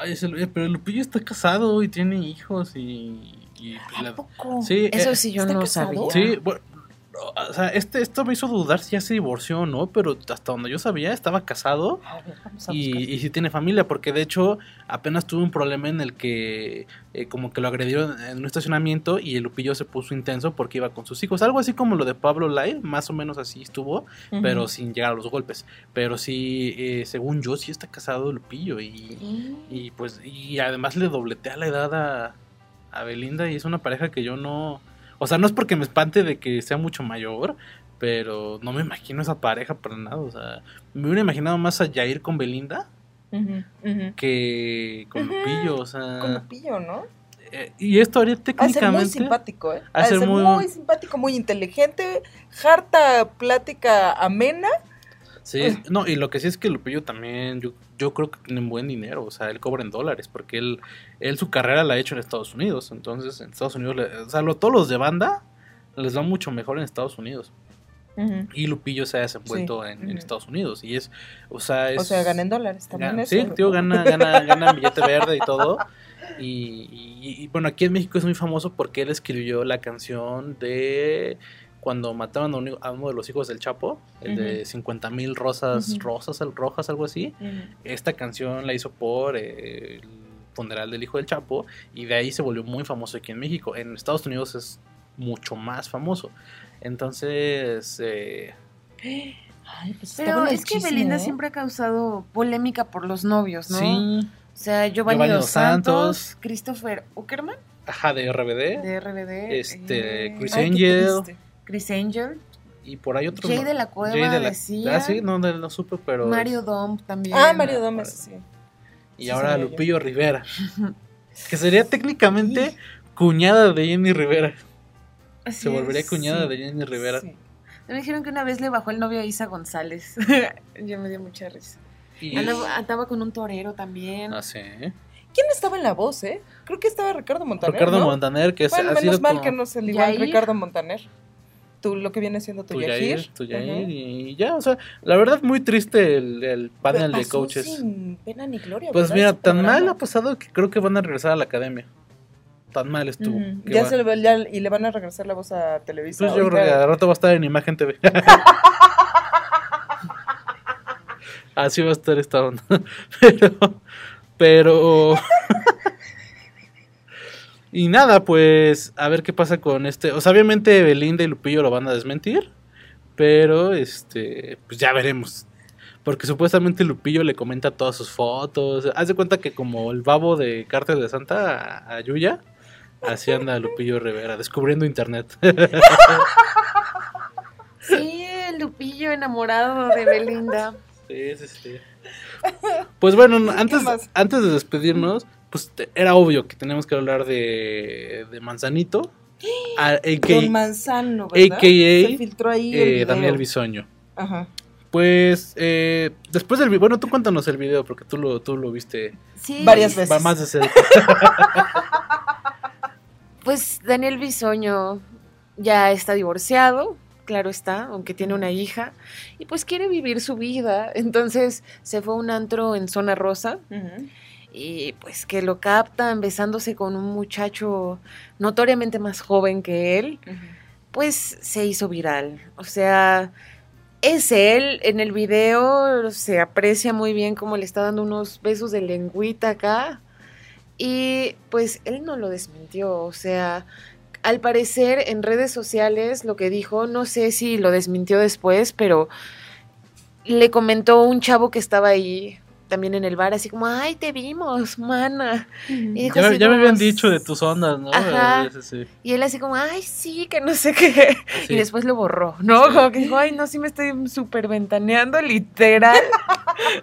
[0.00, 3.20] Ay, es el- eh, pero Lupillo está casado y tiene hijos y...
[3.60, 4.62] y pues la- poco?
[4.62, 6.08] sí, Eso eh, sí yo ¿está no casado?
[6.10, 6.10] sabía.
[6.12, 6.60] Sí, bueno,
[7.50, 10.52] o sea, este, esto me hizo dudar si ya se divorció o no, pero hasta
[10.52, 14.12] donde yo sabía estaba casado A ver, vamos a y, y sí tiene familia, porque
[14.12, 18.38] de hecho apenas tuvo un problema en el que eh, como que lo agredieron en
[18.38, 21.72] un estacionamiento y el Lupillo se puso intenso porque iba con sus hijos, algo así
[21.72, 24.06] como lo de Pablo Lai, más o menos así estuvo,
[24.42, 25.64] pero sin llegar a los golpes.
[25.92, 29.56] Pero sí, eh, según yo, sí está casado Lupillo y, Mm.
[29.70, 32.34] y pues y además le dobletea la edad a,
[32.92, 34.80] a Belinda y es una pareja que yo no...
[35.18, 37.56] O sea, no es porque me espante de que sea mucho mayor,
[37.98, 40.16] pero no me imagino esa pareja para nada.
[40.16, 40.62] O sea,
[40.94, 42.88] me hubiera imaginado más a Jair con Belinda
[44.16, 45.26] que con.
[45.26, 46.18] Lupillo, o sea...
[46.20, 47.04] Con Lupillo, ¿no?
[47.50, 49.08] eh, y esto haría Ha de ser muy técnicamente...
[49.10, 49.82] simpático, ¿eh?
[49.94, 50.68] de ser ser muy- muy...
[50.68, 52.22] simpático, muy inteligente,
[52.64, 54.68] harta plática amena.
[55.48, 58.60] Sí, no, y lo que sí es que Lupillo también, yo, yo creo que tiene
[58.68, 60.78] buen dinero, o sea, él cobra en dólares, porque él,
[61.20, 64.28] él su carrera la ha hecho en Estados Unidos, entonces en Estados Unidos, le- o
[64.28, 65.42] sea, lo- todos los de banda
[65.96, 67.50] les va mucho mejor en Estados Unidos.
[68.52, 70.18] Y Lupillo se ha desenvuelto Sí, en.
[70.18, 71.08] Estados Unidos, y es,
[71.50, 72.00] o sea, es...
[72.00, 75.38] O sea, gana en dólares también Gana- sí, tío, gana, gana, gana billete verde y
[75.38, 75.78] todo.
[76.38, 80.58] Y, y- y, bueno, aquí en México es muy famoso porque él escribió la canción
[80.58, 81.38] de
[81.88, 84.66] cuando mataban a uno, a uno de los hijos del Chapo, el de Ujú.
[84.72, 87.34] 50 mil rosas, rosas, rojas, algo así.
[87.82, 90.02] Esta canción la hizo por eh, el
[90.52, 91.64] funeral del hijo del Chapo
[91.94, 93.74] y de ahí se volvió muy famoso aquí en México.
[93.74, 94.80] En Estados Unidos es
[95.16, 96.30] mucho más famoso.
[96.82, 98.52] Entonces, eh,
[99.02, 101.20] Ay, pues Pero es que chisme, Belinda ¿eh?
[101.20, 103.78] siempre ha causado polémica por los novios, ¿no?
[103.78, 106.16] sí, O sea, Giovanni, Giovanni Dos Dos Santos.
[106.18, 108.82] Santos, Christopher Uckerman ajá, de RBD.
[108.82, 110.90] de RBD, Este, eh, Chris Ay, qué
[111.24, 111.36] Angel.
[111.68, 112.40] Chris Angel,
[112.82, 113.50] Y por ahí otros.
[113.52, 116.26] Jay de la Cueva Jay de la- decía, Ah, sí, no, no, no supe, pero.
[116.26, 117.36] Mario Dom también.
[117.36, 118.30] Ah, Mario Gómez, sí.
[119.18, 119.70] Y sí ahora sabía yo.
[119.70, 120.42] Lupillo Rivera.
[121.50, 122.74] que sería técnicamente
[123.14, 124.54] cuñada de Jenny Rivera.
[125.44, 126.08] Así Se volvería es.
[126.08, 127.20] cuñada sí, de Jenny Rivera.
[127.20, 127.36] Sí.
[127.86, 130.16] Me dijeron que una vez le bajó el novio a Isa González.
[130.82, 131.78] Yo me dio mucha risa.
[132.20, 132.34] Y...
[132.38, 134.32] Andaba, andaba con un torero también.
[134.32, 134.60] Ah, sí.
[135.34, 136.40] ¿Quién estaba en la voz, eh?
[136.64, 137.74] Creo que estaba Ricardo Montaner.
[137.74, 138.06] Ricardo ¿no?
[138.06, 140.20] Montaner, que es- Bueno, ha menos sido mal como que no es el igual Yair.
[140.20, 141.00] Ricardo Montaner.
[141.80, 142.80] Tú, lo que viene siendo tu, tu.
[142.80, 147.24] Yair, tu Yair, y ya, o sea, la verdad muy triste el, el panel de
[147.26, 147.76] coaches.
[147.76, 148.90] sin pena ni gloria.
[148.92, 149.80] Pues mira, Ese tan programa.
[149.80, 151.86] mal ha pasado que creo que van a regresar a la academia.
[152.72, 153.38] Tan mal estuvo.
[153.64, 156.26] Que Ya se le va- ya- y le van a regresar la voz a Televisa.
[156.26, 157.96] Pues yo creo que al rato va a estar en Imagen TV.
[161.54, 162.62] Así va a estar esta onda.
[163.20, 163.54] Pero,
[164.36, 165.14] pero.
[167.78, 170.10] y nada, pues a ver qué pasa con este.
[170.10, 172.50] O sea, obviamente Belinda y Lupillo lo van a desmentir.
[173.14, 175.46] Pero, este, pues ya veremos.
[176.02, 178.88] Porque supuestamente Lupillo le comenta todas sus fotos.
[178.96, 182.40] Haz de cuenta que como el babo de Cártel de Santa a, a Yuya,
[183.00, 185.38] así anda Lupillo Rivera, descubriendo internet.
[187.80, 188.26] Sí,
[188.58, 190.74] Lupillo enamorado de Belinda.
[191.06, 191.76] Sí, sí, sí.
[192.98, 197.24] Pues bueno, ¿Qué antes, antes de despedirnos, pues te- era obvio que teníamos que hablar
[197.24, 199.10] de, de Manzanito,
[199.78, 200.34] a- a.k.a.
[200.34, 201.56] Don Manzano, ¿verdad?
[201.58, 203.04] AKA, Se filtró ahí el eh.
[203.06, 203.86] Daniel Bisoño.
[204.16, 204.46] Ajá.
[204.90, 208.72] Pues eh, después del video, bueno, tú cuéntanos el video porque tú lo, tú lo
[208.72, 209.60] viste Sí.
[209.62, 210.10] Varias veces.
[210.10, 210.70] va más de cerca.
[213.44, 215.00] Pues Daniel Bisoño
[215.56, 218.92] ya está divorciado, claro está, aunque tiene una hija,
[219.38, 220.90] y pues quiere vivir su vida.
[220.94, 224.08] Entonces se fue a un antro en zona rosa Ujú.
[224.52, 227.98] Y pues que lo captan besándose con un muchacho
[228.38, 230.18] notoriamente más joven que él,
[230.90, 232.40] pues se hizo viral.
[232.56, 233.32] O sea,
[234.00, 238.70] es él en el video, se aprecia muy bien cómo le está dando unos besos
[238.70, 240.00] de lengüita acá.
[240.78, 243.66] Y pues él no lo desmintió, o sea,
[244.22, 249.08] al parecer en redes sociales lo que dijo, no sé si lo desmintió después, pero
[250.24, 252.38] le comentó un chavo que estaba ahí
[252.68, 255.48] también en el bar, así como, ay, te vimos, mana.
[255.68, 257.90] Y dijo Ya, me- habían dicho de tus ondas, ¿no?
[257.92, 258.48] Ajá.
[258.52, 258.86] Sí, sí.
[259.02, 261.16] Y él así como, ay, sí, que no sé qué.
[261.46, 261.54] Sí.
[261.54, 262.66] Y después lo borró, ¿no?
[262.68, 262.74] Sí.
[262.74, 265.98] Como que dijo, ay, no, sí me estoy súper ventaneando, literal.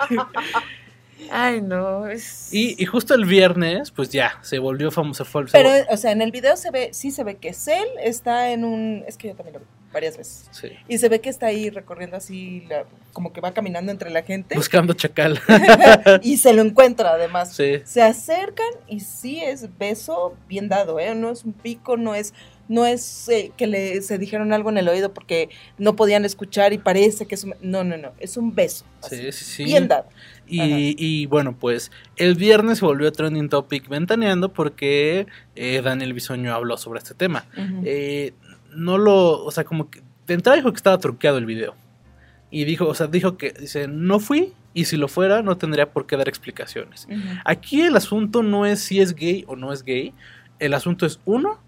[1.32, 2.54] ay, no, es...
[2.54, 5.24] Y, y justo el viernes, pues ya, se volvió famoso.
[5.24, 7.50] Se fue, se Pero, o sea, en el video se ve, sí se ve que
[7.50, 9.66] es él, está en un, es que yo también lo vi
[9.96, 10.46] varias veces.
[10.52, 10.68] sí.
[10.88, 14.24] Y se ve que está ahí recorriendo así, la- como que va caminando entre la
[14.24, 14.56] gente.
[14.56, 15.40] Buscando chacal.
[16.22, 17.56] y se lo encuentra además.
[17.56, 17.80] sí.
[17.86, 21.16] Se acercan y sí es beso bien dado, ¿eh?
[21.16, 22.34] No es un pico, no es,
[22.68, 26.74] no es eh, que le se dijeron algo en el oído porque no podían escuchar
[26.74, 27.56] y parece que es un...
[27.62, 28.84] No, no, no, es un beso.
[29.02, 29.64] así, Sí, sí, sí.
[29.64, 30.08] Bien dado.
[30.48, 35.26] Y, y bueno, pues el viernes se volvió trending topic ventaneando porque
[35.56, 37.46] eh, Daniel Bisoño habló sobre este tema.
[37.58, 37.82] Ujú.
[37.84, 38.34] Eh,
[38.76, 41.76] no lo, o sea, como que de entrada dijo que estaba truqueado el video.
[42.52, 45.92] Y dijo, o sea, dijo que, dice, no fui y si lo fuera no tendría
[45.92, 47.08] por qué dar explicaciones.
[47.44, 50.14] Aquí el asunto no es si es gay o no es gay.
[50.60, 51.60] El asunto es, uno,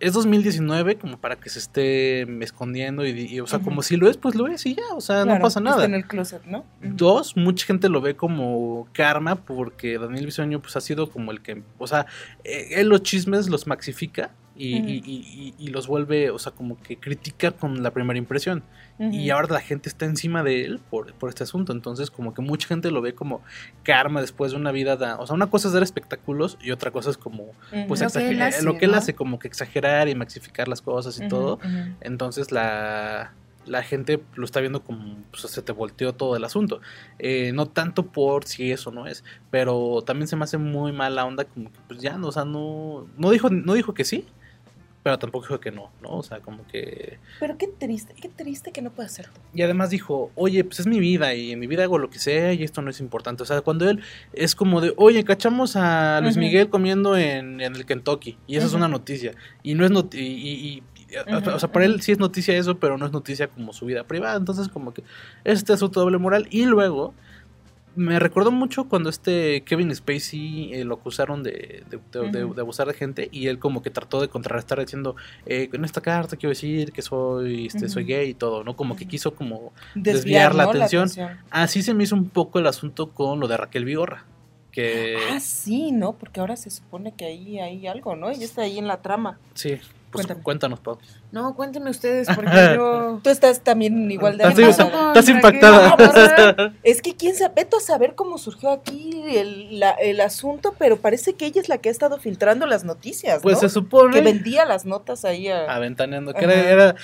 [0.00, 4.08] es 2019 como para que se esté escondiendo y, y, o sea, como si lo
[4.08, 5.76] es, pues lo es y ya, o sea, Claro, no pasa nada.
[5.76, 6.64] Está en el closet, ¿no?
[6.82, 11.42] Dos, mucha gente lo ve como karma porque Daniel Bisoño pues ha sido como el
[11.42, 12.06] que, o sea,
[12.44, 14.30] eh, él los chismes los maxifica
[14.62, 14.88] y, Ujú.
[14.90, 18.62] y- y- y- y los vuelve, o sea, como que critica con la primera impresión.
[18.98, 21.72] Y ahora la gente está encima de él por, por este asunto.
[21.72, 23.40] Entonces, como que mucha gente lo ve como
[23.82, 24.96] karma después de una vida.
[24.96, 27.46] da- o sea, una cosa es dar espectáculos y otra cosa es como,
[27.88, 28.98] pues, Lo que él exager- hace, lo que él ¿no?
[28.98, 31.58] hace, como que exagerar y maxificar las cosas y todo.
[32.02, 33.32] Entonces la,
[33.66, 36.80] la gente lo está viendo como pues, se te volteó todo el asunto.
[37.18, 41.24] Eh, no tanto por si eso no es, pero también se me hace muy mala
[41.24, 44.26] onda como que pues ya, no, o sea, no, no dijo, no dijo que sí,
[45.02, 46.10] pero tampoco dijo que no, ¿no?
[46.16, 47.18] O sea, como que...
[47.38, 49.40] Pero qué triste, qué triste que no pueda ser tú.
[49.54, 52.18] Y además dijo, oye, pues es mi vida y en mi vida hago lo que
[52.18, 53.42] sea y esto no es importante.
[53.42, 54.02] O sea, cuando él
[54.34, 56.36] es como de, oye, cachamos a Luis.
[56.36, 59.32] Miguel comiendo en, en el Kentucky y esa es una noticia.
[59.62, 60.82] Y no es noti y, y- y-
[61.26, 63.84] Ujú, o sea, para él sí es noticia eso, pero no es noticia como su
[63.84, 64.36] vida privada.
[64.36, 65.02] Entonces, como que
[65.42, 66.46] este es su doble moral.
[66.50, 67.14] Y luego,
[67.96, 72.54] me recordó mucho cuando este Kevin Spacey eh, lo acusaron de, de, de- de- Ujú.
[72.54, 75.16] de abusar de gente y él como que trató de contrarrestar diciendo,
[75.46, 78.76] eh, en esta carta quiero decir que soy, este, soy gay y todo, ¿no?
[78.76, 80.70] Como que quiso como desviar la ¿no?
[80.70, 81.10] atención.
[81.50, 84.24] Así se me hizo un poco el asunto con lo de Raquel Vigorra.
[84.72, 86.12] Que Ah, sí, ¿no?
[86.12, 88.30] Porque ahora se supone que ahí hay algo, ¿no?
[88.30, 89.38] Ella está ahí en la trama.
[89.54, 89.78] sí,
[90.10, 90.42] pues Cuéntame.
[90.42, 90.98] cuéntanos, Pau.
[91.32, 93.20] No, cuéntenme ustedes, porque yo...
[93.22, 94.44] Tú estás también igual de...
[94.44, 94.88] Estás, ¿Qué enojada.
[94.88, 95.36] pasó con estás Raquel?
[95.36, 95.88] impactada.
[95.88, 100.74] No, pues, Es que quién sabe, a saber cómo surgió aquí el, la- el asunto,
[100.78, 103.60] pero parece que ella es la que ha estado filtrando las noticias, Pues ¿no?
[103.60, 104.12] se supone.
[104.14, 105.72] Que vendía las notas ahí a...
[105.72, 106.34] Aventaneando.
[106.34, 106.94] Que era, era-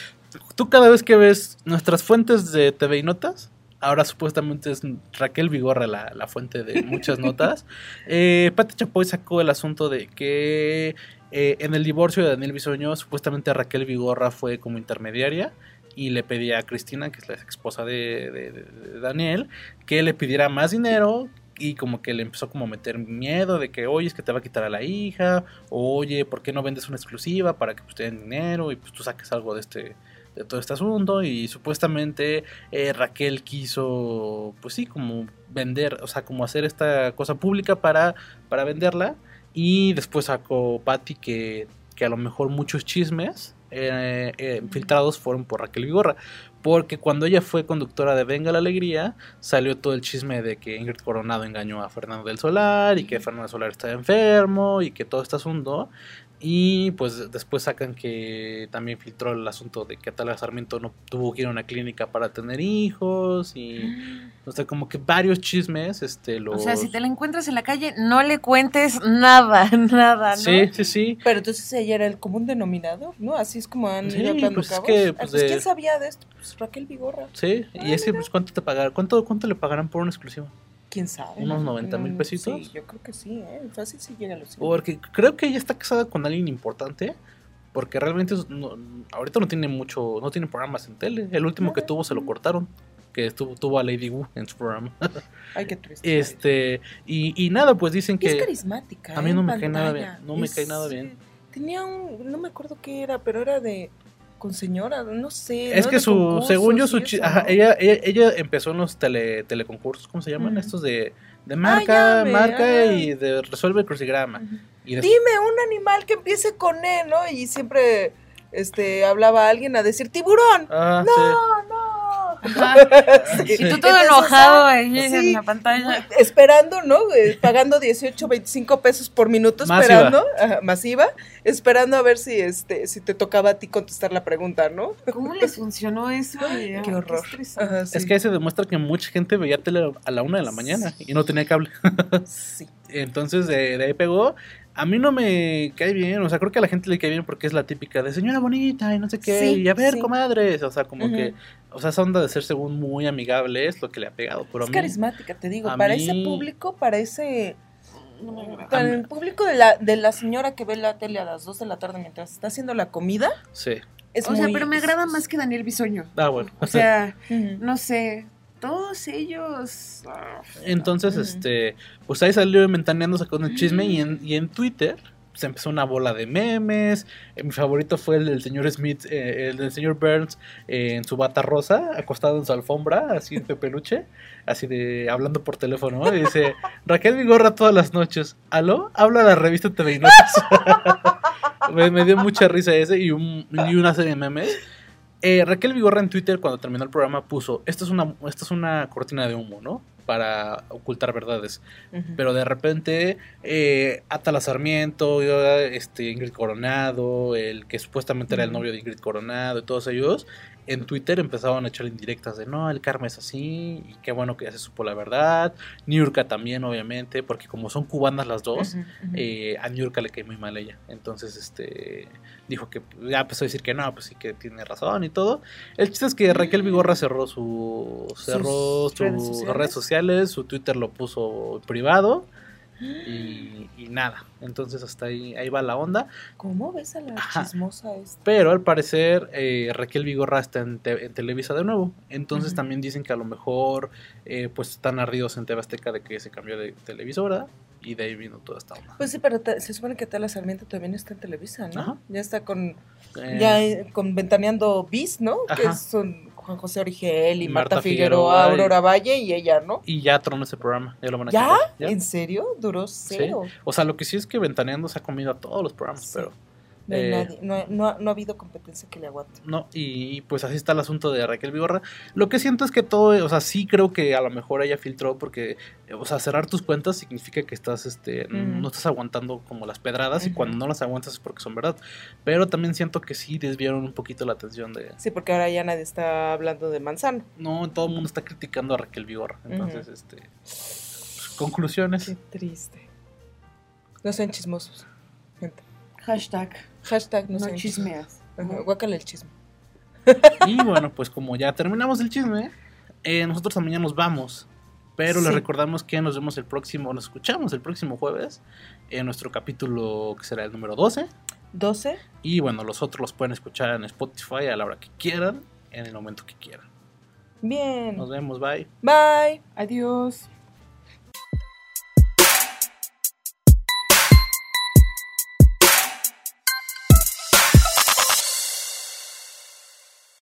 [0.54, 3.50] Tú cada vez que ves nuestras fuentes de TV y notas,
[3.80, 4.82] ahora supuestamente es
[5.12, 7.64] Raquel Vigorra la, la fuente de muchas notas.
[8.06, 10.94] Eh, Pati Chapoy sacó el asunto de que
[11.32, 15.52] eh, en el divorcio de Daniel Bisoño, supuestamente Raquel Vigorra fue como intermediaria
[15.94, 19.48] y le pedía a Cristina, que es la esposa de- de Daniel,
[19.86, 23.70] que le pidiera más dinero y como que le empezó como a meter miedo de
[23.70, 26.52] que, oye, es que te va a quitar a la hija, o, oye, ¿por qué
[26.52, 29.54] no vendes una exclusiva para que pues, te den dinero y pues tú saques algo
[29.54, 29.96] de este
[30.34, 36.26] de todo este asunto y supuestamente eh, Raquel quiso pues sí como vender o sea
[36.26, 38.14] como hacer esta cosa pública para
[38.50, 39.14] para venderla
[39.56, 45.44] y después sacó Patty que que a lo mejor muchos chismes eh, eh, filtrados fueron
[45.44, 46.14] por Raquel Vigorra.
[46.62, 50.76] Porque cuando ella fue conductora de Venga la Alegría, salió todo el chisme de que
[50.76, 54.90] Ingrid Coronado engañó a Fernando del Solar y que Fernando del Solar estaba enfermo y
[54.90, 55.90] que todo este asunto.
[56.38, 61.32] Y pues después sacan que también filtró el asunto de que Atala Sarmiento no tuvo
[61.32, 63.88] que ir a una clínica para tener hijos y
[64.44, 67.54] o sea como que varios chismes este los O sea, si te la encuentras en
[67.54, 70.42] la calle, no le cuentes nada, nada, ¿no?
[70.42, 71.18] Sí, sí, sí.
[71.24, 73.34] Pero entonces ella era el común denominador, ¿no?
[73.34, 74.86] Así es como han Sí, ido atando pues es cabos.
[74.86, 76.26] que, Ah, pues, pues, de- ¿quién sabía de esto?
[76.34, 77.28] Pues Raquel Vigorra.
[77.32, 80.48] Sí, y ese pues cuánto te pagarán, cuánto cuánto le pagarán por un exclusivo?
[80.88, 81.42] ¿Quién sabe?
[81.42, 82.66] ¿Unos 90 mil pesitos?
[82.66, 83.62] Sí, yo creo que sí, ¿eh?
[83.72, 87.14] Fácil sí llega a los Porque creo que ella está casada con alguien importante.
[87.72, 88.78] Porque realmente no-
[89.12, 91.28] ahorita no tiene mucho, no tiene programas en tele.
[91.32, 92.66] El último que tuvo se lo cortaron.
[93.12, 94.92] Que estuvo, tuvo a Lady Wu en su programa.
[95.54, 96.18] Ay, qué triste.
[96.18, 98.40] este, y, y nada, pues dicen Y es que.
[98.40, 99.18] carismática.
[99.18, 99.34] A mí ¿eh?
[99.34, 101.16] no me cae nada bien, no me Es, cae nada bien.
[101.50, 103.90] Tenía un, no me acuerdo qué era, pero era de
[104.38, 105.76] con señora, no sé.
[105.78, 105.90] Es ¿no?
[105.90, 107.16] que su, según yo, su eso,
[107.46, 110.58] ella, ella, ella empezó en los tele, teleconcursos, ¿cómo se llaman?
[110.58, 111.12] Estos de,
[111.44, 112.92] de marca, llame, marca ajá.
[112.92, 114.42] y de resuelve el crucigrama.
[114.84, 117.28] Y Dime un animal que empiece con E, ¿no?
[117.30, 118.12] Y siempre
[118.52, 120.66] este hablaba alguien a decir tiburón.
[120.70, 121.12] Ah, sí.
[121.16, 121.65] no, no.
[123.46, 123.54] Sí.
[123.54, 126.06] Y tú todo Entonces, enojado ah, ahí en la pantalla.
[126.18, 126.98] Esperando, ¿no?
[127.14, 129.80] Eh, Pagando 18, 25 pesos por minuto, Masiva.
[129.80, 131.06] esperando, ajá, masiva,
[131.44, 134.92] esperando a ver si este, si te tocaba a ti contestar la pregunta, ¿no?
[135.12, 136.38] ¿Cómo les funcionó eso?
[136.48, 137.20] Ay, Qué horror.
[137.24, 137.74] estresante.
[137.74, 137.98] Ajá, sí.
[137.98, 140.52] Es que ahí se demuestra que mucha gente veía tele a la una de la
[140.52, 141.70] mañana y no tenía cable.
[142.24, 142.66] Sí.
[142.88, 144.36] Entonces de, de ahí pegó.
[144.76, 147.10] A mí no me cae bien, o sea, creo que a la gente le cae
[147.10, 149.74] bien porque es la típica de señora bonita y no sé qué, Sí, y a
[149.74, 150.00] ver, sí.
[150.00, 151.32] comadres, o sea, como que,
[151.72, 154.46] o sea, esa onda de ser según muy amigable es lo que le ha pegado,
[154.52, 155.70] pero a Es mí, carismática, te digo.
[155.70, 157.56] a Para mí- ese público, para ese.
[158.60, 161.44] a Para el público de la, de la señora que ve la tele a las
[161.44, 163.72] 2 de la tarde mientras está haciendo la comida, sí.
[164.14, 166.04] es O sea, pero me agrada más que Daniel Bisoño.
[166.16, 166.50] Ah, bueno.
[166.60, 167.58] O sea, Ujú.
[167.60, 168.26] no sé,
[168.66, 170.02] todos ellos...
[170.64, 174.96] Entonces, este, pues ahí salió ventaneando sacando el chisme y en, y en Twitter
[175.34, 177.06] se empezó una bola de memes.
[177.36, 181.04] Eh, mi favorito fue el del señor Smith, eh, el del señor Burns eh, en
[181.04, 184.06] su bata rosa, acostado en su alfombra, así de peluche,
[184.46, 186.10] así de hablando por teléfono.
[186.14, 186.54] Y dice,
[186.86, 188.36] Raquel Vigorra todas las noches.
[188.48, 188.90] ¿Aló?
[188.94, 190.00] Habla la revista TV
[191.74, 194.56] me, me dio mucha risa ese y, un- y una serie de memes.
[195.22, 198.50] Eh, Raquel Vigorra en Twitter cuando terminó el programa puso, esta es una, esta es
[198.50, 199.82] una cortina de humo, ¿no?
[200.04, 201.60] Para ocultar verdades.
[202.16, 208.70] Pero de repente, eh, Atala Sarmiento, este, Ingrid Coronado, el que supuestamente era el novio
[208.70, 210.28] de Ingrid Coronado y todos ellos,
[210.66, 214.36] en Twitter empezaban a echar indirectas de no, el karma es así, y qué bueno
[214.36, 215.54] que ya se supo la verdad.
[215.86, 218.76] Niurka también, obviamente, porque como son cubanas las dos,
[219.14, 220.78] eh, a Niurka le cae muy mal ella.
[220.88, 222.08] Entonces, este
[222.48, 225.40] dijo que ya empezó a decir que no, pues sí que tiene razón y todo.
[225.76, 230.30] El chiste es que Raquel Vigorra cerró su cerró Sus sus redes sociales.
[230.30, 232.26] su Twitter lo puso privado
[232.80, 234.24] y, y nada.
[234.40, 236.08] Entonces hasta ahí ahí va la onda.
[236.36, 237.42] ¿Cómo ves a la Ajá.
[237.44, 238.20] chismosa esta?
[238.24, 241.92] Pero al parecer eh, Raquel Vigorra está en, te- en Televisa de nuevo.
[242.08, 243.90] Entonces también dicen que a lo mejor
[244.24, 247.46] eh, pues están ardidos en TV Azteca de que se cambió de televisora
[247.80, 248.94] y de ahí vino toda esta onda.
[248.96, 251.80] Pues sí, pero te- se supone que Tala Sarmiento también está en Televisa, ¿no?
[251.80, 251.96] Ajá.
[252.08, 252.74] Ya está con,
[253.16, 255.36] Eh, ya eh, con Ventaneando Bis, ¿no?
[255.56, 255.74] Que Ajá.
[255.74, 259.82] son Juan José Origel y Marta Marta, Figueroa Figueroa, y- Aurora Valle y ella, ¿no?
[259.84, 260.96] y ya tronó ese programa.
[261.02, 261.56] Ya lo van a ¿Ya?
[261.78, 261.88] ya.
[261.88, 262.46] ¿En serio?
[262.58, 263.42] Duró cero.
[263.64, 266.04] O sea, lo que sí es que Ventaneando se ha comido a todos los programas,
[266.04, 266.12] Sí.
[266.14, 266.32] pero
[266.88, 269.40] No, hay Eh, nadie, no, no ha- no ha habido competencia que le aguante.
[269.44, 271.82] no, y pues así está el asunto de Raquel Vigorra.
[272.14, 274.78] Lo que siento es que todo, o sea, sí creo que a lo mejor ella
[274.78, 275.56] filtró porque,
[275.88, 279.78] eh, o sea, cerrar tus cuentas significa que estás, este, no estás aguantando como las
[279.80, 281.76] pedradas y cuando no las aguantas es porque son verdad.
[282.24, 285.64] Pero también siento que sí desviaron un poquito la atención de, Sí, porque ahora ya
[285.64, 287.24] nadie está hablando de manzano.
[287.36, 289.40] no, todo el mundo está criticando a Raquel Vigorra.
[289.44, 292.06] Entonces, este, pues, conclusiones.
[292.06, 292.88] Qué triste.
[294.04, 294.86] No sean chismosos,
[295.40, 295.62] gente.
[296.02, 296.50] Hashtag,
[296.86, 298.22] Hashtag no, no chismeas.
[298.36, 299.30] Ajá, guácale el chisme.
[300.46, 302.50] Y bueno, pues como ya terminamos el chisme,
[303.02, 304.46] eh, nosotros también ya nos vamos.
[304.96, 308.40] Pero les recordamos que nos vemos el próximo, nos escuchamos el próximo jueves
[308.88, 311.06] en nuestro capítulo que será el número 12.
[311.52, 311.98] 12.
[312.22, 315.84] Y bueno, los otros los pueden escuchar en Spotify a la hora que quieran, en
[315.84, 316.66] el momento que quieran.
[317.42, 317.96] Bien.
[317.96, 318.66] Nos vemos, bye.
[318.80, 319.42] Bye.
[319.54, 320.30] Adiós.